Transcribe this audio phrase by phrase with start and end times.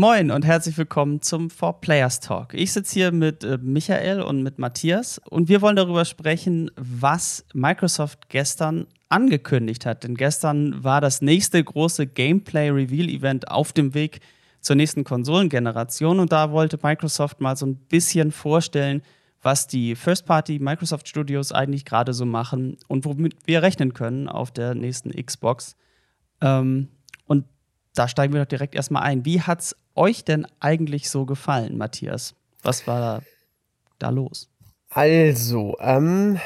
[0.00, 2.54] Moin und herzlich willkommen zum Four Players Talk.
[2.54, 7.44] Ich sitze hier mit äh, Michael und mit Matthias und wir wollen darüber sprechen, was
[7.52, 10.04] Microsoft gestern angekündigt hat.
[10.04, 14.20] Denn gestern war das nächste große Gameplay-Reveal-Event auf dem Weg
[14.60, 19.02] zur nächsten Konsolengeneration und da wollte Microsoft mal so ein bisschen vorstellen,
[19.42, 24.52] was die First-Party Microsoft Studios eigentlich gerade so machen und womit wir rechnen können auf
[24.52, 25.74] der nächsten Xbox.
[26.40, 26.86] Ähm,
[27.26, 27.46] und
[27.94, 29.24] da steigen wir doch direkt erstmal ein.
[29.24, 32.34] Wie hat es euch denn eigentlich so gefallen, Matthias?
[32.62, 33.22] Was war
[33.98, 34.48] da, los?
[34.90, 36.40] Also, ähm,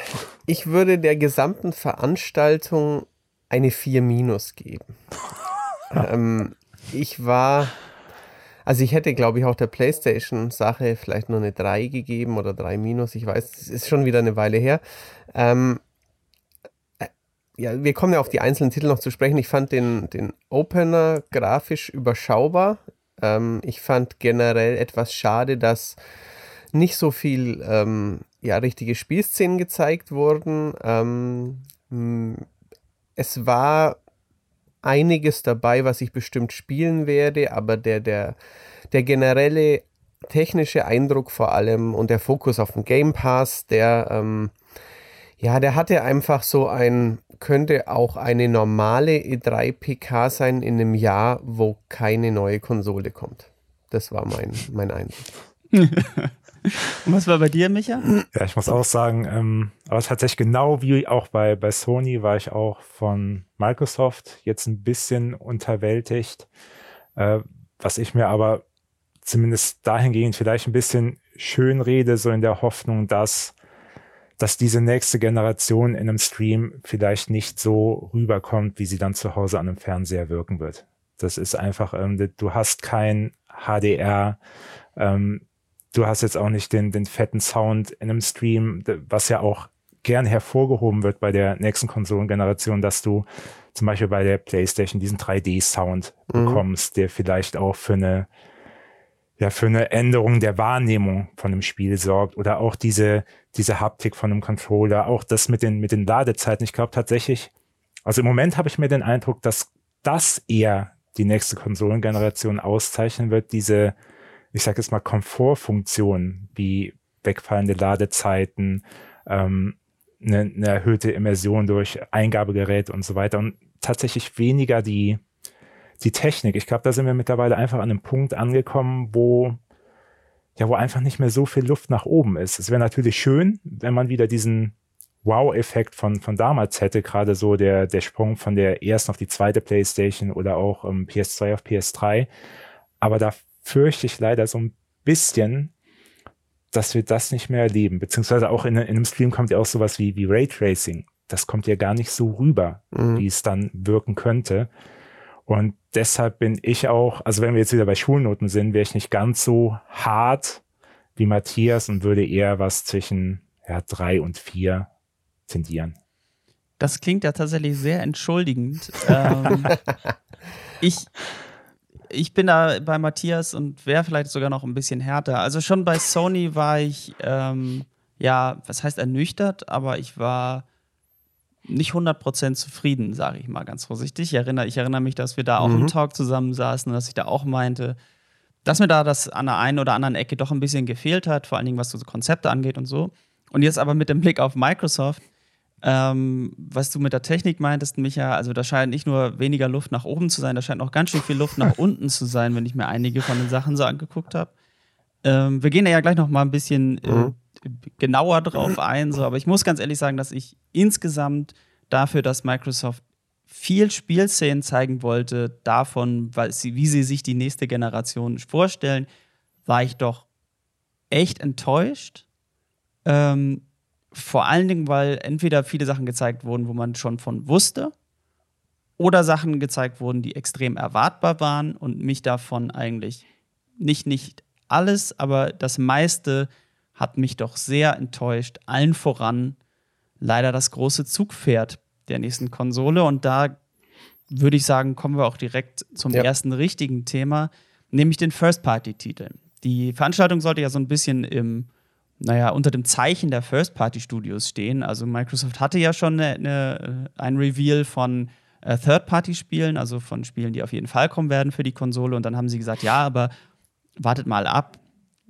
[0.45, 3.05] ich würde der gesamten Veranstaltung
[3.47, 4.95] eine 4 minus geben.
[5.91, 6.55] ähm,
[6.91, 7.69] ich war,
[8.65, 12.77] also ich hätte, glaube ich, auch der PlayStation-Sache vielleicht nur eine 3 gegeben oder 3
[12.77, 13.15] minus.
[13.15, 14.81] Ich weiß, es ist schon wieder eine Weile her.
[15.33, 15.79] Ähm,
[16.99, 17.07] äh,
[17.57, 19.37] ja, wir kommen ja auf die einzelnen Titel noch zu sprechen.
[19.37, 22.79] Ich fand den, den Opener grafisch überschaubar.
[23.23, 25.95] Ähm, ich fand generell etwas schade, dass
[26.73, 30.73] nicht so viel ähm, ja, richtige Spielszenen gezeigt wurden.
[30.83, 31.59] Ähm,
[33.15, 33.97] es war
[34.81, 38.35] einiges dabei, was ich bestimmt spielen werde, aber der, der,
[38.91, 39.83] der generelle
[40.29, 44.51] technische Eindruck vor allem und der Fokus auf den Game Pass, der, ähm,
[45.37, 50.95] ja, der hatte einfach so ein, könnte auch eine normale E3 PK sein in einem
[50.95, 53.51] Jahr, wo keine neue Konsole kommt.
[53.89, 55.17] Das war mein, mein Eindruck.
[57.05, 58.01] Und was war bei dir, Micha?
[58.33, 62.37] Ja, ich muss auch sagen, ähm, aber tatsächlich genau wie auch bei, bei Sony war
[62.37, 66.47] ich auch von Microsoft jetzt ein bisschen unterwältigt.
[67.15, 67.39] Äh,
[67.79, 68.63] was ich mir aber
[69.21, 73.53] zumindest dahingehend vielleicht ein bisschen schön rede, so in der Hoffnung, dass
[74.43, 79.37] dass diese nächste Generation in einem Stream vielleicht nicht so rüberkommt, wie sie dann zu
[79.37, 80.85] Hause an einem Fernseher wirken wird.
[81.17, 84.37] Das ist einfach, ähm, du hast kein HDR,
[84.97, 85.43] ähm,
[85.95, 89.69] du hast jetzt auch nicht den, den fetten Sound in einem Stream, was ja auch
[90.03, 93.23] gern hervorgehoben wird bei der nächsten Konsolengeneration, dass du
[93.73, 96.43] zum Beispiel bei der PlayStation diesen 3D-Sound mhm.
[96.43, 98.27] bekommst, der vielleicht auch für eine
[99.37, 103.23] ja für eine Änderung der Wahrnehmung von dem Spiel sorgt oder auch diese
[103.57, 106.63] diese Haptik von einem Controller, auch das mit den mit den Ladezeiten.
[106.63, 107.51] Ich glaube tatsächlich,
[108.03, 109.71] also im Moment habe ich mir den Eindruck, dass
[110.01, 113.95] das eher die nächste Konsolengeneration auszeichnen wird, diese
[114.53, 116.93] ich sage jetzt mal, Komfortfunktionen wie
[117.23, 118.85] wegfallende Ladezeiten,
[119.27, 119.75] ähm,
[120.23, 125.17] eine, eine erhöhte Immersion durch Eingabegerät und so weiter und tatsächlich weniger die,
[126.03, 126.55] die Technik.
[126.55, 129.57] Ich glaube, da sind wir mittlerweile einfach an einem Punkt angekommen, wo
[130.57, 132.59] ja, wo einfach nicht mehr so viel Luft nach oben ist.
[132.59, 134.73] Es wäre natürlich schön, wenn man wieder diesen
[135.23, 139.27] Wow-Effekt von, von damals hätte, gerade so der, der Sprung von der ersten auf die
[139.27, 142.27] zweite PlayStation oder auch ähm, PS2 auf PS3.
[142.99, 145.73] Aber da fürchte ich leider so ein bisschen,
[146.71, 147.99] dass wir das nicht mehr erleben.
[147.99, 151.05] Beziehungsweise auch in, in einem Stream kommt ja auch sowas wie, wie Raytracing.
[151.27, 153.17] Das kommt ja gar nicht so rüber, mhm.
[153.17, 154.69] wie es dann wirken könnte.
[155.45, 158.95] Und deshalb bin ich auch, also wenn wir jetzt wieder bei Schulnoten sind, wäre ich
[158.95, 160.63] nicht ganz so hart
[161.15, 164.87] wie Matthias und würde eher was zwischen ja, drei und vier
[165.47, 165.95] tendieren.
[166.79, 168.91] Das klingt ja tatsächlich sehr entschuldigend.
[169.07, 169.65] ähm,
[170.81, 171.05] ich,
[172.09, 175.39] ich bin da bei Matthias und wäre vielleicht sogar noch ein bisschen härter.
[175.39, 177.83] Also schon bei Sony war ich, ähm,
[178.17, 180.65] ja, was heißt ernüchtert, aber ich war
[181.67, 184.31] nicht 100% zufrieden, sage ich mal ganz vorsichtig.
[184.31, 185.81] Ich erinnere, ich erinnere mich, dass wir da auch mhm.
[185.81, 187.95] im Talk zusammensaßen und dass ich da auch meinte,
[188.63, 191.47] dass mir da das an der einen oder anderen Ecke doch ein bisschen gefehlt hat,
[191.47, 193.11] vor allen Dingen was so Konzepte angeht und so.
[193.51, 195.21] Und jetzt aber mit dem Blick auf Microsoft
[195.85, 199.91] ähm, was du mit der Technik meintest, Micha, also da scheint nicht nur weniger Luft
[199.91, 202.55] nach oben zu sein, da scheint auch ganz schön viel Luft nach unten zu sein,
[202.55, 204.51] wenn ich mir einige von den Sachen so angeguckt habe.
[205.25, 207.35] Ähm, wir gehen ja gleich noch mal ein bisschen äh, mhm.
[207.97, 211.53] Genauer drauf ein, so, aber ich muss ganz ehrlich sagen, dass ich insgesamt
[211.89, 213.03] dafür, dass Microsoft
[213.45, 219.07] viel Spielszenen zeigen wollte, davon, sie, wie sie sich die nächste Generation vorstellen,
[219.65, 220.25] war ich doch
[221.09, 222.25] echt enttäuscht.
[223.05, 223.61] Ähm,
[224.11, 227.91] vor allen Dingen, weil entweder viele Sachen gezeigt wurden, wo man schon von wusste,
[228.97, 233.25] oder Sachen gezeigt wurden, die extrem erwartbar waren und mich davon eigentlich
[233.77, 236.47] nicht, nicht alles, aber das meiste
[236.93, 238.59] hat mich doch sehr enttäuscht.
[238.65, 239.55] Allen voran
[240.19, 243.03] leider das große Zugpferd der nächsten Konsole.
[243.03, 243.57] Und da
[244.29, 246.23] würde ich sagen, kommen wir auch direkt zum ja.
[246.23, 247.49] ersten richtigen Thema,
[247.89, 249.39] nämlich den First-Party-Titeln.
[249.63, 251.67] Die Veranstaltung sollte ja so ein bisschen im
[252.19, 254.81] naja, unter dem Zeichen der First-Party-Studios stehen.
[254.81, 258.29] Also Microsoft hatte ja schon eine, eine, ein Reveal von
[258.61, 262.15] äh, Third-Party-Spielen, also von Spielen, die auf jeden Fall kommen werden für die Konsole.
[262.15, 263.29] Und dann haben sie gesagt, ja, aber
[263.97, 264.79] wartet mal ab.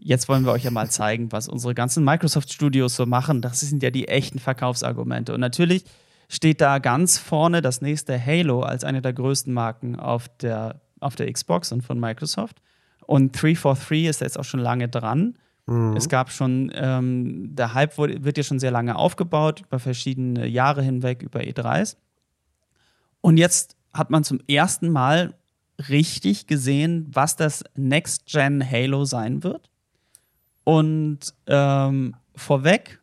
[0.03, 3.41] Jetzt wollen wir euch ja mal zeigen, was unsere ganzen Microsoft-Studios so machen.
[3.41, 5.33] Das sind ja die echten Verkaufsargumente.
[5.33, 5.85] Und natürlich
[6.27, 11.15] steht da ganz vorne das nächste Halo als eine der größten Marken auf der, auf
[11.15, 12.61] der Xbox und von Microsoft.
[13.05, 15.37] Und 343 ist jetzt auch schon lange dran.
[15.67, 15.95] Mhm.
[15.95, 20.47] Es gab schon, ähm, der Hype wurde, wird ja schon sehr lange aufgebaut, über verschiedene
[20.47, 21.95] Jahre hinweg, über E3s.
[23.21, 25.33] Und jetzt hat man zum ersten Mal
[25.89, 29.69] richtig gesehen, was das Next-Gen Halo sein wird.
[30.63, 32.99] Und ähm, vorweg,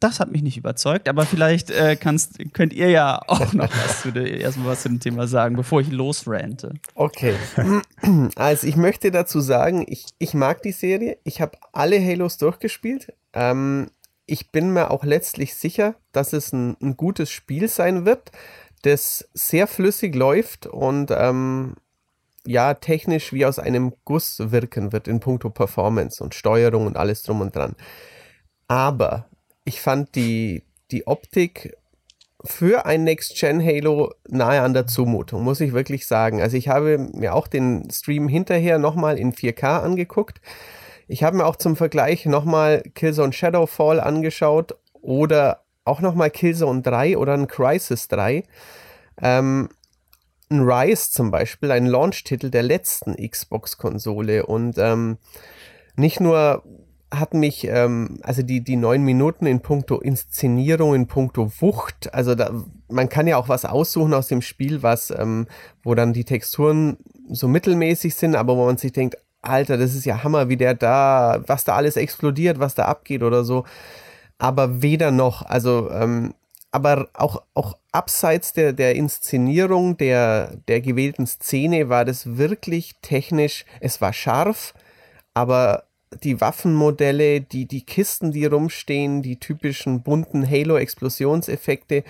[0.00, 4.02] das hat mich nicht überzeugt, aber vielleicht äh, kannst, könnt ihr ja auch noch was
[4.02, 6.74] zu, erstmal was zu dem Thema sagen, bevor ich losrante.
[6.94, 7.34] Okay.
[8.36, 11.18] Also ich möchte dazu sagen, ich, ich mag die Serie.
[11.24, 13.12] Ich habe alle Halos durchgespielt.
[13.32, 13.90] Ähm,
[14.24, 18.30] ich bin mir auch letztlich sicher, dass es ein, ein gutes Spiel sein wird,
[18.82, 21.74] das sehr flüssig läuft und ähm,
[22.48, 27.22] ja, technisch wie aus einem Guss wirken wird in puncto Performance und Steuerung und alles
[27.22, 27.76] drum und dran.
[28.68, 29.26] Aber
[29.64, 31.76] ich fand die, die Optik
[32.42, 36.40] für ein Next-Gen-Halo nahe an der Zumutung, muss ich wirklich sagen.
[36.40, 40.40] Also ich habe mir auch den Stream hinterher nochmal in 4K angeguckt.
[41.06, 47.18] Ich habe mir auch zum Vergleich nochmal Killzone Shadowfall angeschaut oder auch nochmal Killzone 3
[47.18, 48.44] oder ein Crisis 3.
[49.20, 49.68] Ähm,
[50.50, 55.18] ein Rise zum Beispiel, ein Launch-Titel der letzten Xbox-Konsole und ähm,
[55.96, 56.62] nicht nur
[57.10, 62.34] hat mich, ähm, also die, die neun Minuten in puncto Inszenierung, in puncto Wucht, also
[62.34, 62.50] da,
[62.88, 65.46] man kann ja auch was aussuchen aus dem Spiel, was, ähm,
[65.82, 66.98] wo dann die Texturen
[67.30, 70.74] so mittelmäßig sind, aber wo man sich denkt, Alter, das ist ja Hammer, wie der
[70.74, 73.64] da, was da alles explodiert, was da abgeht oder so.
[74.38, 76.34] Aber weder noch, also, ähm,
[76.70, 83.64] aber auch, auch abseits der, der Inszenierung, der, der gewählten Szene war das wirklich technisch,
[83.80, 84.74] es war scharf,
[85.34, 85.84] aber
[86.22, 92.04] die Waffenmodelle, die, die Kisten, die rumstehen, die typischen bunten Halo-Explosionseffekte,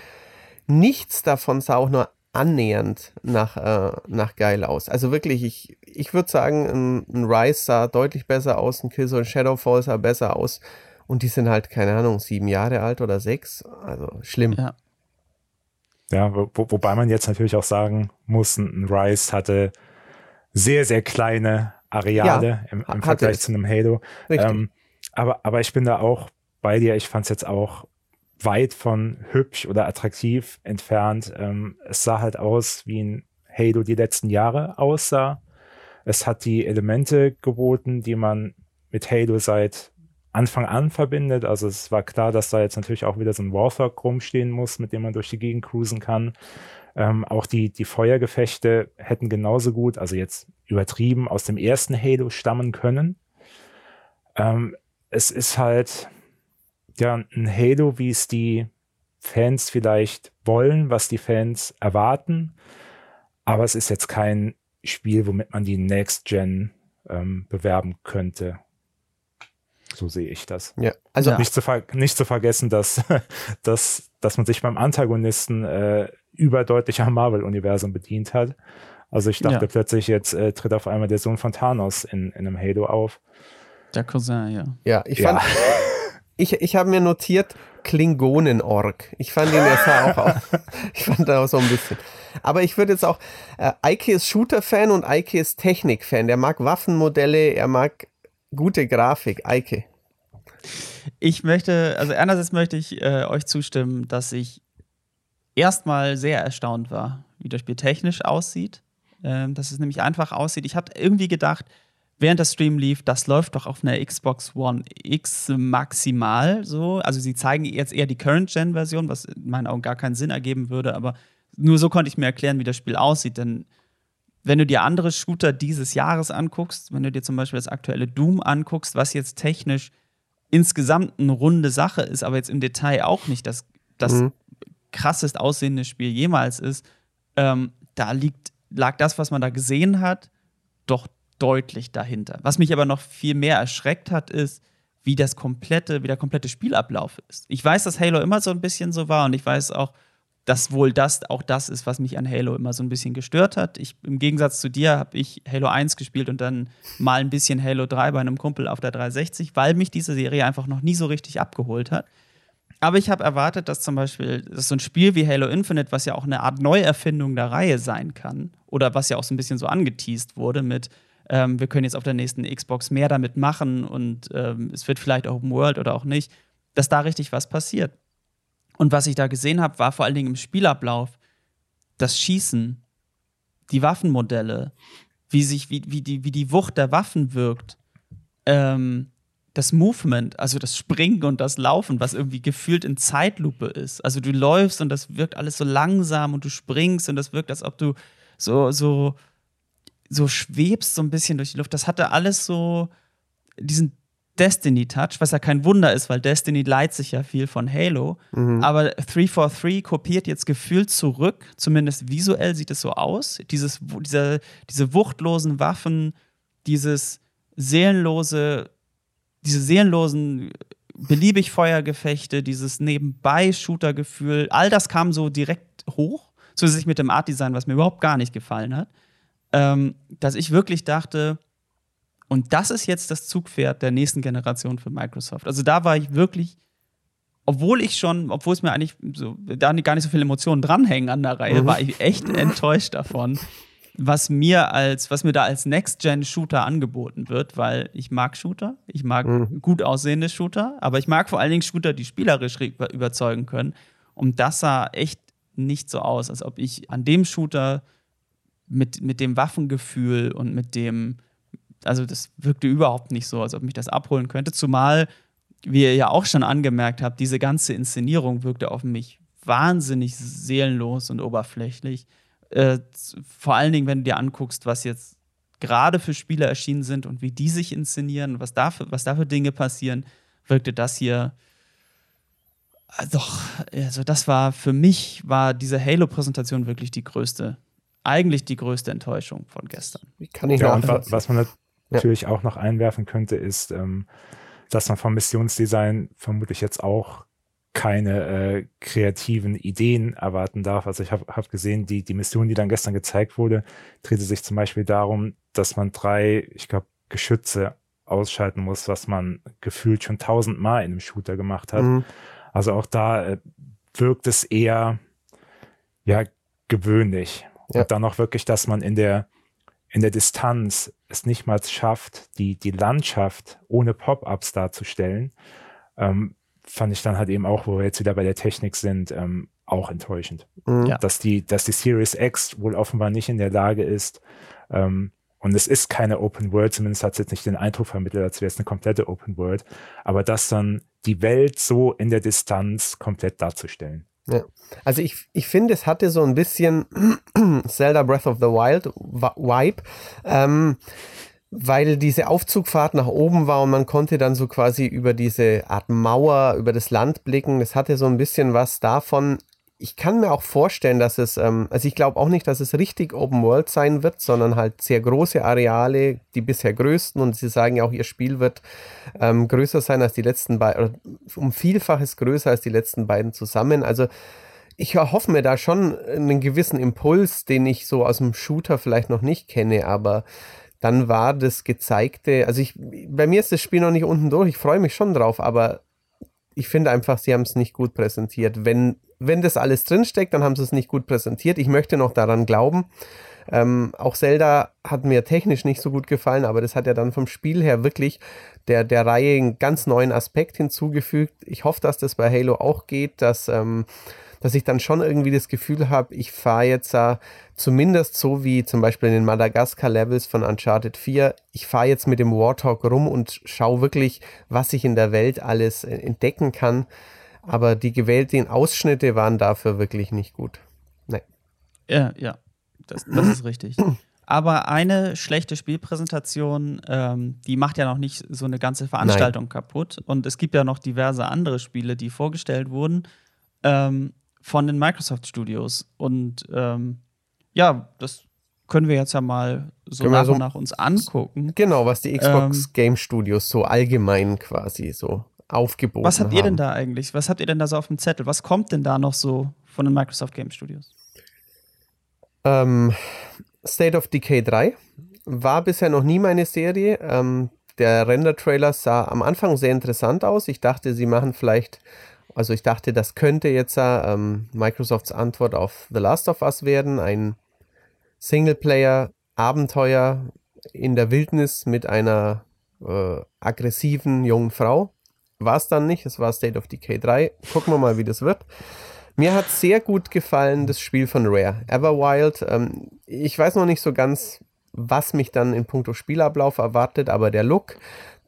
[0.67, 4.89] nichts davon sah auch nur annähernd nach, äh, nach geil aus.
[4.89, 9.25] Also wirklich, ich, ich würde sagen, ein, ein Rise sah deutlich besser aus, ein Killzone
[9.25, 10.61] Shadowfall sah besser aus.
[11.09, 13.65] Und die sind halt, keine Ahnung, sieben Jahre alt oder sechs.
[13.65, 14.53] Also schlimm.
[14.53, 14.77] Ja.
[16.11, 19.73] Ja, wo, wobei man jetzt natürlich auch sagen muss, ein Rise hatte
[20.53, 23.41] sehr, sehr kleine Areale ja, im, im Vergleich es.
[23.41, 24.01] zu einem Halo.
[24.29, 24.71] Ähm,
[25.13, 26.95] aber, aber ich bin da auch bei dir.
[26.95, 27.87] Ich fand es jetzt auch
[28.41, 31.33] weit von hübsch oder attraktiv entfernt.
[31.37, 35.43] Ähm, es sah halt aus, wie ein Halo die letzten Jahre aussah.
[36.05, 38.55] Es hat die Elemente geboten, die man
[38.91, 39.93] mit Halo seit
[40.39, 41.45] Anfang an verbindet.
[41.45, 44.79] Also es war klar, dass da jetzt natürlich auch wieder so ein Warthog rumstehen muss,
[44.79, 46.33] mit dem man durch die Gegend cruisen kann.
[46.95, 52.31] Ähm, auch die, die Feuergefechte hätten genauso gut, also jetzt übertrieben, aus dem ersten Halo
[52.31, 53.17] stammen können.
[54.37, 54.77] Ähm,
[55.11, 56.09] es ist halt
[57.01, 58.67] ja ein Halo, wie es die
[59.19, 62.55] Fans vielleicht wollen, was die Fans erwarten.
[63.45, 64.55] Aber es ist jetzt kein
[64.85, 66.71] Spiel, womit man die Next Gen
[67.09, 68.61] ähm, bewerben könnte.
[69.95, 70.75] So sehe ich das.
[70.79, 71.63] Ja, also nicht, zu,
[71.93, 73.03] nicht zu vergessen, dass,
[73.63, 78.55] dass, dass man sich beim Antagonisten äh, überdeutlich am Marvel-Universum bedient hat.
[79.11, 79.71] Also ich dachte ja.
[79.71, 83.21] plötzlich, jetzt äh, tritt auf einmal der Sohn von Thanos in, in einem Halo auf.
[83.95, 84.65] Der Cousin, ja.
[84.85, 85.47] Ja, ich fand, ja.
[86.37, 87.55] ich, ich habe mir notiert,
[87.85, 89.15] Klingonen-Org.
[89.17, 90.35] Ich fand den jetzt auch, auch
[90.95, 91.97] ich fand da auch so ein bisschen.
[92.43, 93.19] Aber ich würde jetzt auch,
[93.57, 96.27] äh, Ike ist Shooter-Fan und Ike ist Technik-Fan.
[96.27, 98.08] Der mag Waffenmodelle, er mag
[98.55, 99.47] gute Grafik.
[99.47, 99.85] Eike.
[101.21, 104.61] Ich möchte, also einerseits möchte ich äh, euch zustimmen, dass ich
[105.55, 108.83] erstmal sehr erstaunt war, wie das Spiel technisch aussieht.
[109.25, 110.65] Ähm, dass es nämlich einfach aussieht.
[110.65, 111.65] Ich hatte irgendwie gedacht,
[112.21, 116.99] während der Stream lief, das läuft doch auf einer Xbox One X maximal so.
[117.01, 120.71] Also sie zeigen jetzt eher die Current-Gen-Version, was in meinen Augen gar keinen Sinn ergeben
[120.71, 121.15] würde, aber
[121.57, 123.39] nur so konnte ich mir erklären, wie das Spiel aussieht.
[123.39, 123.67] Denn
[124.49, 128.07] wenn du dir andere Shooter dieses Jahres anguckst, wenn du dir zum Beispiel das aktuelle
[128.07, 129.91] Doom anguckst, was jetzt technisch
[130.51, 133.65] insgesamt eine runde Sache ist, aber jetzt im Detail auch nicht das,
[133.99, 134.33] das mhm
[134.93, 136.87] krassest aussehende Spiel jemals ist,
[137.37, 140.31] ähm, da liegt, lag das, was man da gesehen hat,
[140.87, 141.07] doch
[141.39, 142.39] deutlich dahinter.
[142.43, 144.63] Was mich aber noch viel mehr erschreckt hat, ist,
[145.05, 147.45] wie das komplette, wie der komplette Spielablauf ist.
[147.49, 149.93] Ich weiß, dass Halo immer so ein bisschen so war und ich weiß auch,
[150.49, 153.59] dass wohl das auch das ist, was mich an Halo immer so ein bisschen gestört
[153.59, 153.77] hat.
[153.77, 157.63] Ich, Im Gegensatz zu dir habe ich Halo 1 gespielt und dann mal ein bisschen
[157.63, 160.95] Halo 3 bei einem Kumpel auf der 360, weil mich diese Serie einfach noch nie
[160.95, 162.07] so richtig abgeholt hat.
[162.81, 166.07] Aber ich habe erwartet, dass zum Beispiel dass so ein Spiel wie Halo Infinite, was
[166.07, 169.37] ja auch eine Art Neuerfindung der Reihe sein kann, oder was ja auch so ein
[169.37, 170.89] bisschen so angeteased wurde mit,
[171.29, 174.99] ähm, wir können jetzt auf der nächsten Xbox mehr damit machen und ähm, es wird
[174.99, 176.33] vielleicht Open World oder auch nicht,
[176.73, 177.93] dass da richtig was passiert.
[178.79, 181.19] Und was ich da gesehen habe, war vor allen Dingen im Spielablauf
[181.99, 182.81] das Schießen,
[183.73, 184.73] die Waffenmodelle,
[185.29, 187.77] wie sich, wie, wie, die, wie die Wucht der Waffen wirkt.
[188.47, 189.11] Ähm,
[189.53, 194.01] das Movement, also das Springen und das Laufen, was irgendwie gefühlt in Zeitlupe ist.
[194.05, 197.51] Also du läufst und das wirkt alles so langsam und du springst und das wirkt,
[197.51, 197.95] als ob du
[198.37, 199.17] so, so,
[200.09, 201.75] so schwebst so ein bisschen durch die Luft.
[201.75, 202.89] Das hatte alles so
[203.59, 203.97] diesen
[204.39, 208.19] Destiny-Touch, was ja kein Wunder ist, weil Destiny leiht sich ja viel von Halo.
[208.33, 208.63] Mhm.
[208.63, 213.39] Aber 343 kopiert jetzt gefühlt zurück, zumindest visuell sieht es so aus.
[213.51, 214.41] Dieses, diese,
[214.71, 216.15] diese wuchtlosen Waffen,
[216.67, 217.21] dieses
[217.57, 218.71] seelenlose
[219.45, 220.51] diese seelenlosen
[220.95, 227.67] beliebig Feuergefechte, dieses Nebenbei-Shooter-Gefühl, all das kam so direkt hoch, zusätzlich mit dem Art-Design, was
[227.67, 228.89] mir überhaupt gar nicht gefallen hat,
[229.53, 231.39] ähm, dass ich wirklich dachte,
[232.29, 235.47] und das ist jetzt das Zugpferd der nächsten Generation für Microsoft.
[235.47, 236.59] Also da war ich wirklich,
[237.47, 241.09] obwohl ich schon, obwohl es mir eigentlich so, da gar nicht so viele Emotionen dranhängen
[241.09, 241.67] an der Reihe, mhm.
[241.67, 243.39] war ich echt enttäuscht davon,
[243.97, 249.05] was mir als, was mir da als Next-Gen-Shooter angeboten wird, weil ich mag Shooter, ich
[249.05, 249.61] mag mhm.
[249.63, 253.75] gut aussehende Shooter, aber ich mag vor allen Dingen Shooter, die spielerisch überzeugen können.
[254.15, 255.21] Und das sah echt
[255.57, 257.83] nicht so aus, als ob ich an dem Shooter
[258.69, 261.17] mit, mit dem Waffengefühl und mit dem,
[261.89, 264.53] also das wirkte überhaupt nicht so, als ob mich das abholen könnte.
[264.53, 265.09] Zumal,
[265.65, 271.11] wie ihr ja auch schon angemerkt habt, diese ganze Inszenierung wirkte auf mich wahnsinnig seelenlos
[271.11, 272.07] und oberflächlich.
[272.51, 272.79] Äh,
[273.27, 275.17] vor allen Dingen, wenn du dir anguckst, was jetzt
[275.61, 279.17] gerade für Spiele erschienen sind und wie die sich inszenieren, was da für, was da
[279.17, 280.05] für Dinge passieren,
[280.47, 281.33] wirkte das hier
[282.97, 283.41] äh, doch,
[283.73, 287.59] also das war für mich, war diese Halo-Präsentation wirklich die größte,
[288.05, 290.03] eigentlich die größte Enttäuschung von gestern.
[290.19, 291.47] Wie kann ich ja, und was man
[291.91, 294.07] natürlich auch noch einwerfen könnte, ist, ähm,
[294.71, 297.25] dass man vom Missionsdesign vermutlich jetzt auch
[297.73, 300.87] keine äh, kreativen Ideen erwarten darf.
[300.87, 303.63] Also ich habe hab gesehen, die, die Mission, die dann gestern gezeigt wurde,
[304.03, 309.41] drehte sich zum Beispiel darum, dass man drei, ich glaube, Geschütze ausschalten muss, was man
[309.61, 311.83] gefühlt schon tausendmal in einem Shooter gemacht hat.
[311.83, 312.05] Mhm.
[312.53, 313.39] Also auch da äh,
[313.95, 314.99] wirkt es eher
[316.05, 316.25] ja
[316.69, 317.47] gewöhnlich.
[317.73, 317.83] Ja.
[317.83, 319.29] Und dann auch wirklich, dass man in der
[319.91, 325.33] in der Distanz es nicht mal schafft, die, die Landschaft ohne Pop-ups darzustellen,
[325.97, 326.35] ähm,
[326.65, 329.49] fand ich dann halt eben auch, wo wir jetzt wieder bei der Technik sind, ähm,
[329.65, 330.47] auch enttäuschend.
[330.67, 330.87] Mhm.
[330.87, 330.99] Ja.
[330.99, 334.21] Dass, die, dass die Series X wohl offenbar nicht in der Lage ist,
[334.71, 338.25] ähm, und es ist keine Open World, zumindest hat es jetzt nicht den Eindruck vermittelt,
[338.25, 339.65] als wäre es eine komplette Open World,
[340.05, 344.05] aber dass dann die Welt so in der Distanz komplett darzustellen.
[344.29, 344.45] Ja.
[344.85, 346.87] Also ich, ich finde, es hatte so ein bisschen
[347.67, 349.83] Zelda Breath of the Wild Vibe.
[350.25, 350.77] Ähm,
[351.51, 355.89] weil diese Aufzugfahrt nach oben war und man konnte dann so quasi über diese Art
[355.89, 357.61] Mauer, über das Land blicken.
[357.61, 359.39] Es hatte so ein bisschen was davon.
[359.81, 362.75] Ich kann mir auch vorstellen, dass es, ähm, also ich glaube auch nicht, dass es
[362.75, 367.49] richtig Open World sein wird, sondern halt sehr große Areale, die bisher größten und sie
[367.49, 368.61] sagen ja auch, ihr Spiel wird
[369.21, 370.97] ähm, größer sein als die letzten beiden,
[371.37, 373.85] um Vielfaches größer als die letzten beiden zusammen.
[373.85, 374.09] Also
[374.77, 379.11] ich hoffe mir da schon einen gewissen Impuls, den ich so aus dem Shooter vielleicht
[379.11, 380.25] noch nicht kenne, aber
[380.81, 384.49] dann war das gezeigte, also ich, bei mir ist das Spiel noch nicht unten durch,
[384.49, 385.83] ich freue mich schon drauf, aber
[386.55, 388.65] ich finde einfach, sie haben es nicht gut präsentiert.
[388.65, 391.59] Wenn, wenn das alles drinsteckt, dann haben sie es nicht gut präsentiert.
[391.59, 392.87] Ich möchte noch daran glauben.
[393.51, 397.13] Ähm, auch Zelda hat mir technisch nicht so gut gefallen, aber das hat ja dann
[397.13, 398.21] vom Spiel her wirklich
[398.69, 401.35] der, der Reihe einen ganz neuen Aspekt hinzugefügt.
[401.47, 403.87] Ich hoffe, dass das bei Halo auch geht, dass ähm,
[404.41, 407.17] dass ich dann schon irgendwie das Gefühl habe, ich fahre jetzt äh,
[407.55, 412.19] zumindest so wie zum Beispiel in den Madagaskar-Levels von Uncharted 4, ich fahre jetzt mit
[412.19, 416.87] dem Warthog rum und schaue wirklich, was ich in der Welt alles äh, entdecken kann.
[417.43, 420.61] Aber die gewählten Ausschnitte waren dafür wirklich nicht gut.
[421.07, 421.23] Nee.
[421.89, 422.39] Ja, ja,
[422.87, 423.77] das, das ist richtig.
[424.27, 429.49] Aber eine schlechte Spielpräsentation, ähm, die macht ja noch nicht so eine ganze Veranstaltung Nein.
[429.49, 429.99] kaputt.
[430.05, 433.09] Und es gibt ja noch diverse andere Spiele, die vorgestellt wurden.
[433.63, 435.89] Ähm, von den Microsoft Studios.
[435.97, 436.99] Und ähm,
[437.55, 438.25] ja, das
[438.67, 441.53] können wir jetzt ja mal so nach so und nach uns angucken.
[441.55, 446.07] Genau, was die Xbox ähm, Game Studios so allgemein quasi so aufgeboten haben.
[446.07, 447.15] Was habt ihr denn da eigentlich?
[447.15, 448.27] Was habt ihr denn da so auf dem Zettel?
[448.27, 450.91] Was kommt denn da noch so von den Microsoft Game Studios?
[452.45, 452.95] Ähm,
[453.67, 454.75] State of Decay 3
[455.25, 456.99] war bisher noch nie meine Serie.
[457.01, 460.49] Ähm, der Render-Trailer sah am Anfang sehr interessant aus.
[460.49, 461.81] Ich dachte, sie machen vielleicht
[462.35, 467.01] Also ich dachte, das könnte jetzt ähm, Microsofts Antwort auf The Last of Us werden,
[467.01, 467.37] ein
[468.19, 470.27] Singleplayer-Abenteuer
[470.73, 472.45] in der Wildnis mit einer
[472.81, 474.93] äh, aggressiven jungen Frau.
[475.41, 477.33] War es dann nicht, es war State of Decay 3.
[477.53, 478.45] Gucken wir mal, wie das wird.
[479.17, 482.45] Mir hat sehr gut gefallen das Spiel von Rare, Everwild.
[482.49, 484.41] Ähm, ich weiß noch nicht so ganz,
[484.73, 487.77] was mich dann in puncto Spielablauf erwartet, aber der Look,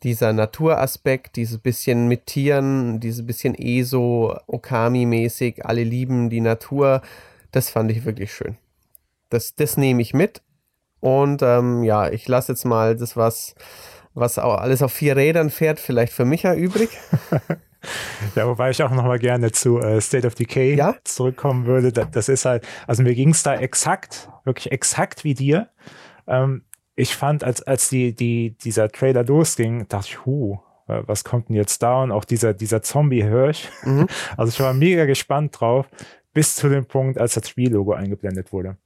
[0.02, 7.02] dieser Naturaspekt, dieses bisschen mit Tieren, dieses bisschen ESO, Okami-mäßig, alle lieben die Natur,
[7.52, 8.56] das fand ich wirklich schön.
[9.28, 10.42] Das, das nehme ich mit.
[11.00, 13.54] Und ähm, ja, ich lasse jetzt mal das, was,
[14.14, 16.90] was auch alles auf vier Rädern fährt, vielleicht für Micha übrig.
[18.34, 20.96] ja, wobei ich auch noch mal gerne zu äh, State of Decay ja?
[21.04, 21.92] zurückkommen würde.
[21.92, 25.68] Das, das ist halt, also mir ging es da exakt, wirklich exakt wie dir.
[26.26, 26.64] Ähm,
[26.96, 31.56] ich fand, als, als die, die, dieser Trailer losging, dachte ich, hu, was kommt denn
[31.56, 32.02] jetzt da?
[32.02, 33.68] Und auch dieser, dieser Zombie-Hirsch.
[33.84, 34.08] Mhm.
[34.36, 35.86] Also ich war mega gespannt drauf,
[36.34, 38.76] bis zu dem Punkt, als das Spiellogo eingeblendet wurde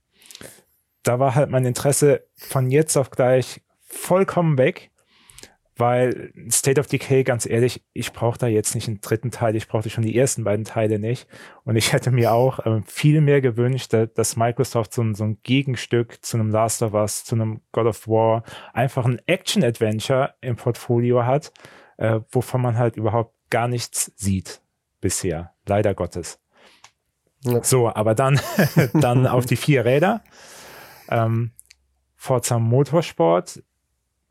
[1.04, 4.90] da war halt mein Interesse von jetzt auf gleich vollkommen weg,
[5.76, 9.66] weil State of Decay, ganz ehrlich, ich brauche da jetzt nicht einen dritten Teil, ich
[9.66, 11.26] brauchte schon die ersten beiden Teile nicht.
[11.64, 15.38] Und ich hätte mir auch ähm, viel mehr gewünscht, dass Microsoft so ein, so ein
[15.42, 20.56] Gegenstück zu einem Last of Us, zu einem God of War, einfach ein Action-Adventure im
[20.56, 21.52] Portfolio hat,
[21.96, 24.60] äh, wovon man halt überhaupt gar nichts sieht
[25.00, 26.38] bisher, leider Gottes.
[27.42, 27.62] Ja.
[27.62, 28.40] So, aber dann,
[28.94, 30.22] dann auf die vier Räder.
[31.08, 31.50] Ähm,
[32.16, 33.62] Forza Motorsport,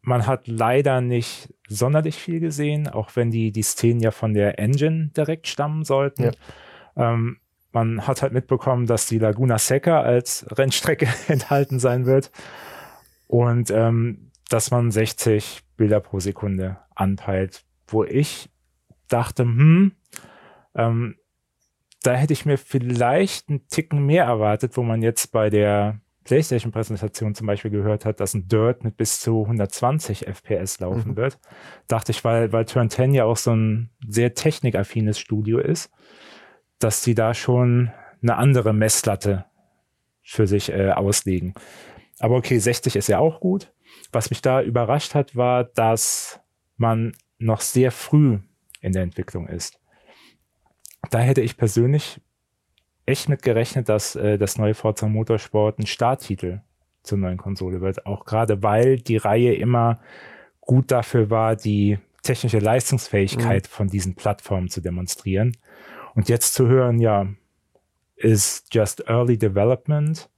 [0.04, 4.60] man hat leider nicht sonderlich viel gesehen, auch wenn die, die Szenen ja von der
[4.60, 6.24] Engine direkt stammen sollten.
[6.24, 7.14] Ja.
[7.14, 7.38] Ähm,
[7.72, 12.32] man hat halt mitbekommen, dass die Laguna Seca als Rennstrecke enthalten sein wird
[13.28, 18.50] und ähm, dass man 60 Bilder pro Sekunde anpeilt, wo ich
[19.08, 19.94] dachte, hm,
[20.76, 21.16] ähm,
[22.04, 27.36] da hätte ich mir vielleicht einen Ticken mehr erwartet, wo man jetzt bei der PlayStation-Präsentation
[27.36, 31.16] zum Beispiel gehört hat, dass ein Dirt mit bis zu 120 FPS laufen mhm.
[31.18, 31.40] wird,
[31.88, 35.92] dachte ich, weil, weil Turn 10 ja auch so ein sehr technikaffines Studio ist,
[36.80, 39.46] dass die da schon eine andere Messlatte
[40.24, 41.54] für sich äh, auslegen.
[42.20, 43.74] Aber okay, 60 ist ja auch gut.
[44.12, 46.40] Was mich da überrascht hat, war, dass
[46.78, 48.40] man noch sehr früh
[48.80, 49.80] in der Entwicklung ist.
[51.10, 52.22] Da hätte ich persönlich
[53.06, 56.62] echt mit gerechnet, dass äh, das neue Forza Motorsport ein Starttitel
[57.04, 58.06] zur neuen Konsole wird.
[58.06, 60.00] Auch gerade weil die Reihe immer
[60.62, 63.72] gut dafür war, die technische Leistungsfähigkeit mhm.
[63.72, 65.58] von diesen Plattformen zu demonstrieren.
[66.16, 67.28] Und jetzt zu hören, ja,
[68.16, 70.30] ist just early development,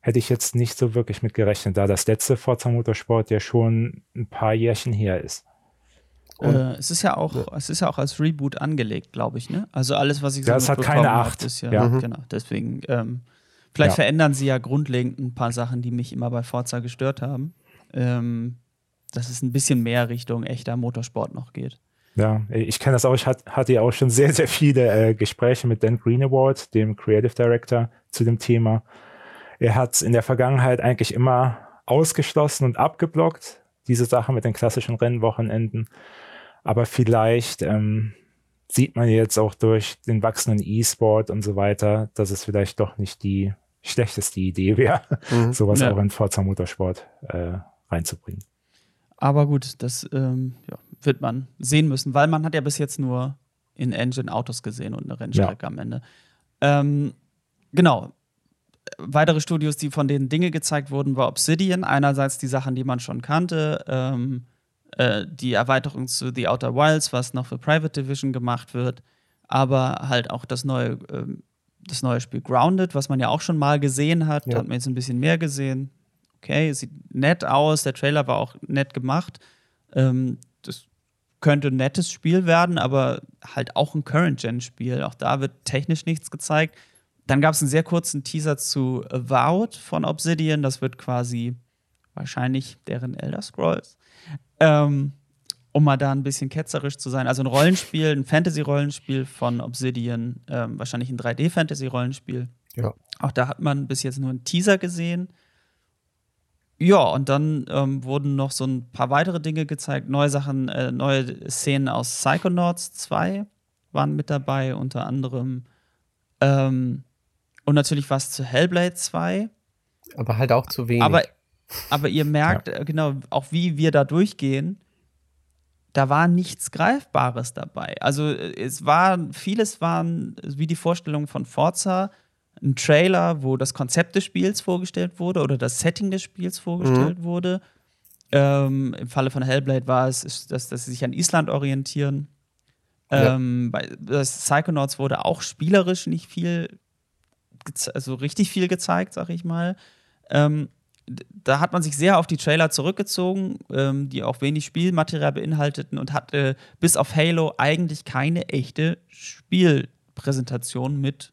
[0.00, 4.02] hätte ich jetzt nicht so wirklich mit gerechnet, da das letzte Forza Motorsport ja schon
[4.16, 5.44] ein paar Jährchen her ist.
[6.40, 7.44] Äh, es ist ja auch, ja.
[7.56, 9.68] es ist ja auch als Reboot angelegt, glaube ich, ne?
[9.72, 11.42] Also alles, was ich so Das hat keine Acht.
[11.42, 11.88] Ist ja, ja.
[11.88, 12.18] genau.
[12.30, 13.22] Deswegen, ähm,
[13.74, 14.04] vielleicht ja.
[14.04, 17.54] verändern sie ja grundlegend ein paar Sachen, die mich immer bei Forza gestört haben.
[17.92, 18.58] Ähm,
[19.12, 21.78] dass es ein bisschen mehr Richtung echter Motorsport noch geht.
[22.14, 23.14] Ja, ich kenne das auch.
[23.14, 27.32] Ich hatte ja auch schon sehr, sehr viele äh, Gespräche mit Dan Greenaward, dem Creative
[27.32, 28.82] Director, zu dem Thema.
[29.60, 34.96] Er hat in der Vergangenheit eigentlich immer ausgeschlossen und abgeblockt, diese Sache mit den klassischen
[34.96, 35.88] Rennwochenenden.
[36.68, 38.12] Aber vielleicht ähm,
[38.70, 42.98] sieht man jetzt auch durch den wachsenden E-Sport und so weiter, dass es vielleicht doch
[42.98, 45.00] nicht die schlechteste Idee wäre,
[45.30, 45.52] mhm.
[45.54, 45.90] sowas ja.
[45.90, 47.54] auch in Forza Motorsport äh,
[47.88, 48.44] reinzubringen.
[49.16, 52.98] Aber gut, das ähm, ja, wird man sehen müssen, weil man hat ja bis jetzt
[52.98, 53.38] nur
[53.74, 55.68] in Engine Autos gesehen und eine Rennstrecke ja.
[55.68, 56.02] am Ende.
[56.60, 57.14] Ähm,
[57.72, 58.12] genau.
[58.98, 61.82] Weitere Studios, die von denen Dinge gezeigt wurden, war Obsidian.
[61.82, 64.44] Einerseits die Sachen, die man schon kannte, ähm,
[64.96, 69.02] äh, die Erweiterung zu The Outer Wilds, was noch für Private Division gemacht wird,
[69.46, 71.26] aber halt auch das neue, äh,
[71.86, 74.58] das neue Spiel Grounded, was man ja auch schon mal gesehen hat, ja.
[74.58, 75.90] hat man jetzt ein bisschen mehr gesehen.
[76.36, 79.40] Okay, sieht nett aus, der Trailer war auch nett gemacht.
[79.92, 80.86] Ähm, das
[81.40, 85.02] könnte ein nettes Spiel werden, aber halt auch ein Current-Gen-Spiel.
[85.02, 86.76] Auch da wird technisch nichts gezeigt.
[87.26, 90.62] Dann gab es einen sehr kurzen Teaser zu Avowed von Obsidian.
[90.62, 91.54] Das wird quasi
[92.14, 93.96] wahrscheinlich deren Elder Scrolls.
[94.60, 95.12] Ähm,
[95.72, 97.26] um mal da ein bisschen ketzerisch zu sein.
[97.26, 102.48] Also ein Rollenspiel, ein Fantasy-Rollenspiel von Obsidian, ähm, wahrscheinlich ein 3D-Fantasy-Rollenspiel.
[102.74, 102.94] Ja.
[103.20, 105.28] Auch da hat man bis jetzt nur einen Teaser gesehen.
[106.78, 110.08] Ja, und dann ähm, wurden noch so ein paar weitere Dinge gezeigt.
[110.08, 113.46] Neue Sachen, äh, neue Szenen aus Psychonauts 2
[113.92, 115.64] waren mit dabei, unter anderem.
[116.40, 117.04] Ähm,
[117.64, 119.50] und natürlich was zu Hellblade 2.
[120.16, 121.02] Aber halt auch zu wenig.
[121.02, 121.22] Aber
[121.90, 122.74] aber ihr merkt ja.
[122.74, 124.78] Äh, genau auch, wie wir da durchgehen.
[125.92, 127.94] da war nichts Greifbares dabei.
[128.00, 132.10] Also es war, vieles waren wie die Vorstellung von Forza,
[132.62, 137.18] ein Trailer, wo das Konzept des Spiels vorgestellt wurde oder das Setting des Spiels vorgestellt
[137.18, 137.24] mhm.
[137.24, 137.60] wurde.
[138.30, 142.28] Ähm, Im Falle von Hellblade war es, dass, dass sie sich an Island orientieren.
[143.10, 143.80] Ähm, ja.
[144.06, 146.78] bei Psychonauts wurde auch spielerisch nicht viel,
[147.94, 149.76] also richtig viel gezeigt, sag ich mal.
[150.30, 150.68] Ähm,
[151.30, 155.98] da hat man sich sehr auf die Trailer zurückgezogen, ähm, die auch wenig Spielmaterial beinhalteten
[155.98, 161.32] und hatte bis auf Halo eigentlich keine echte Spielpräsentation mit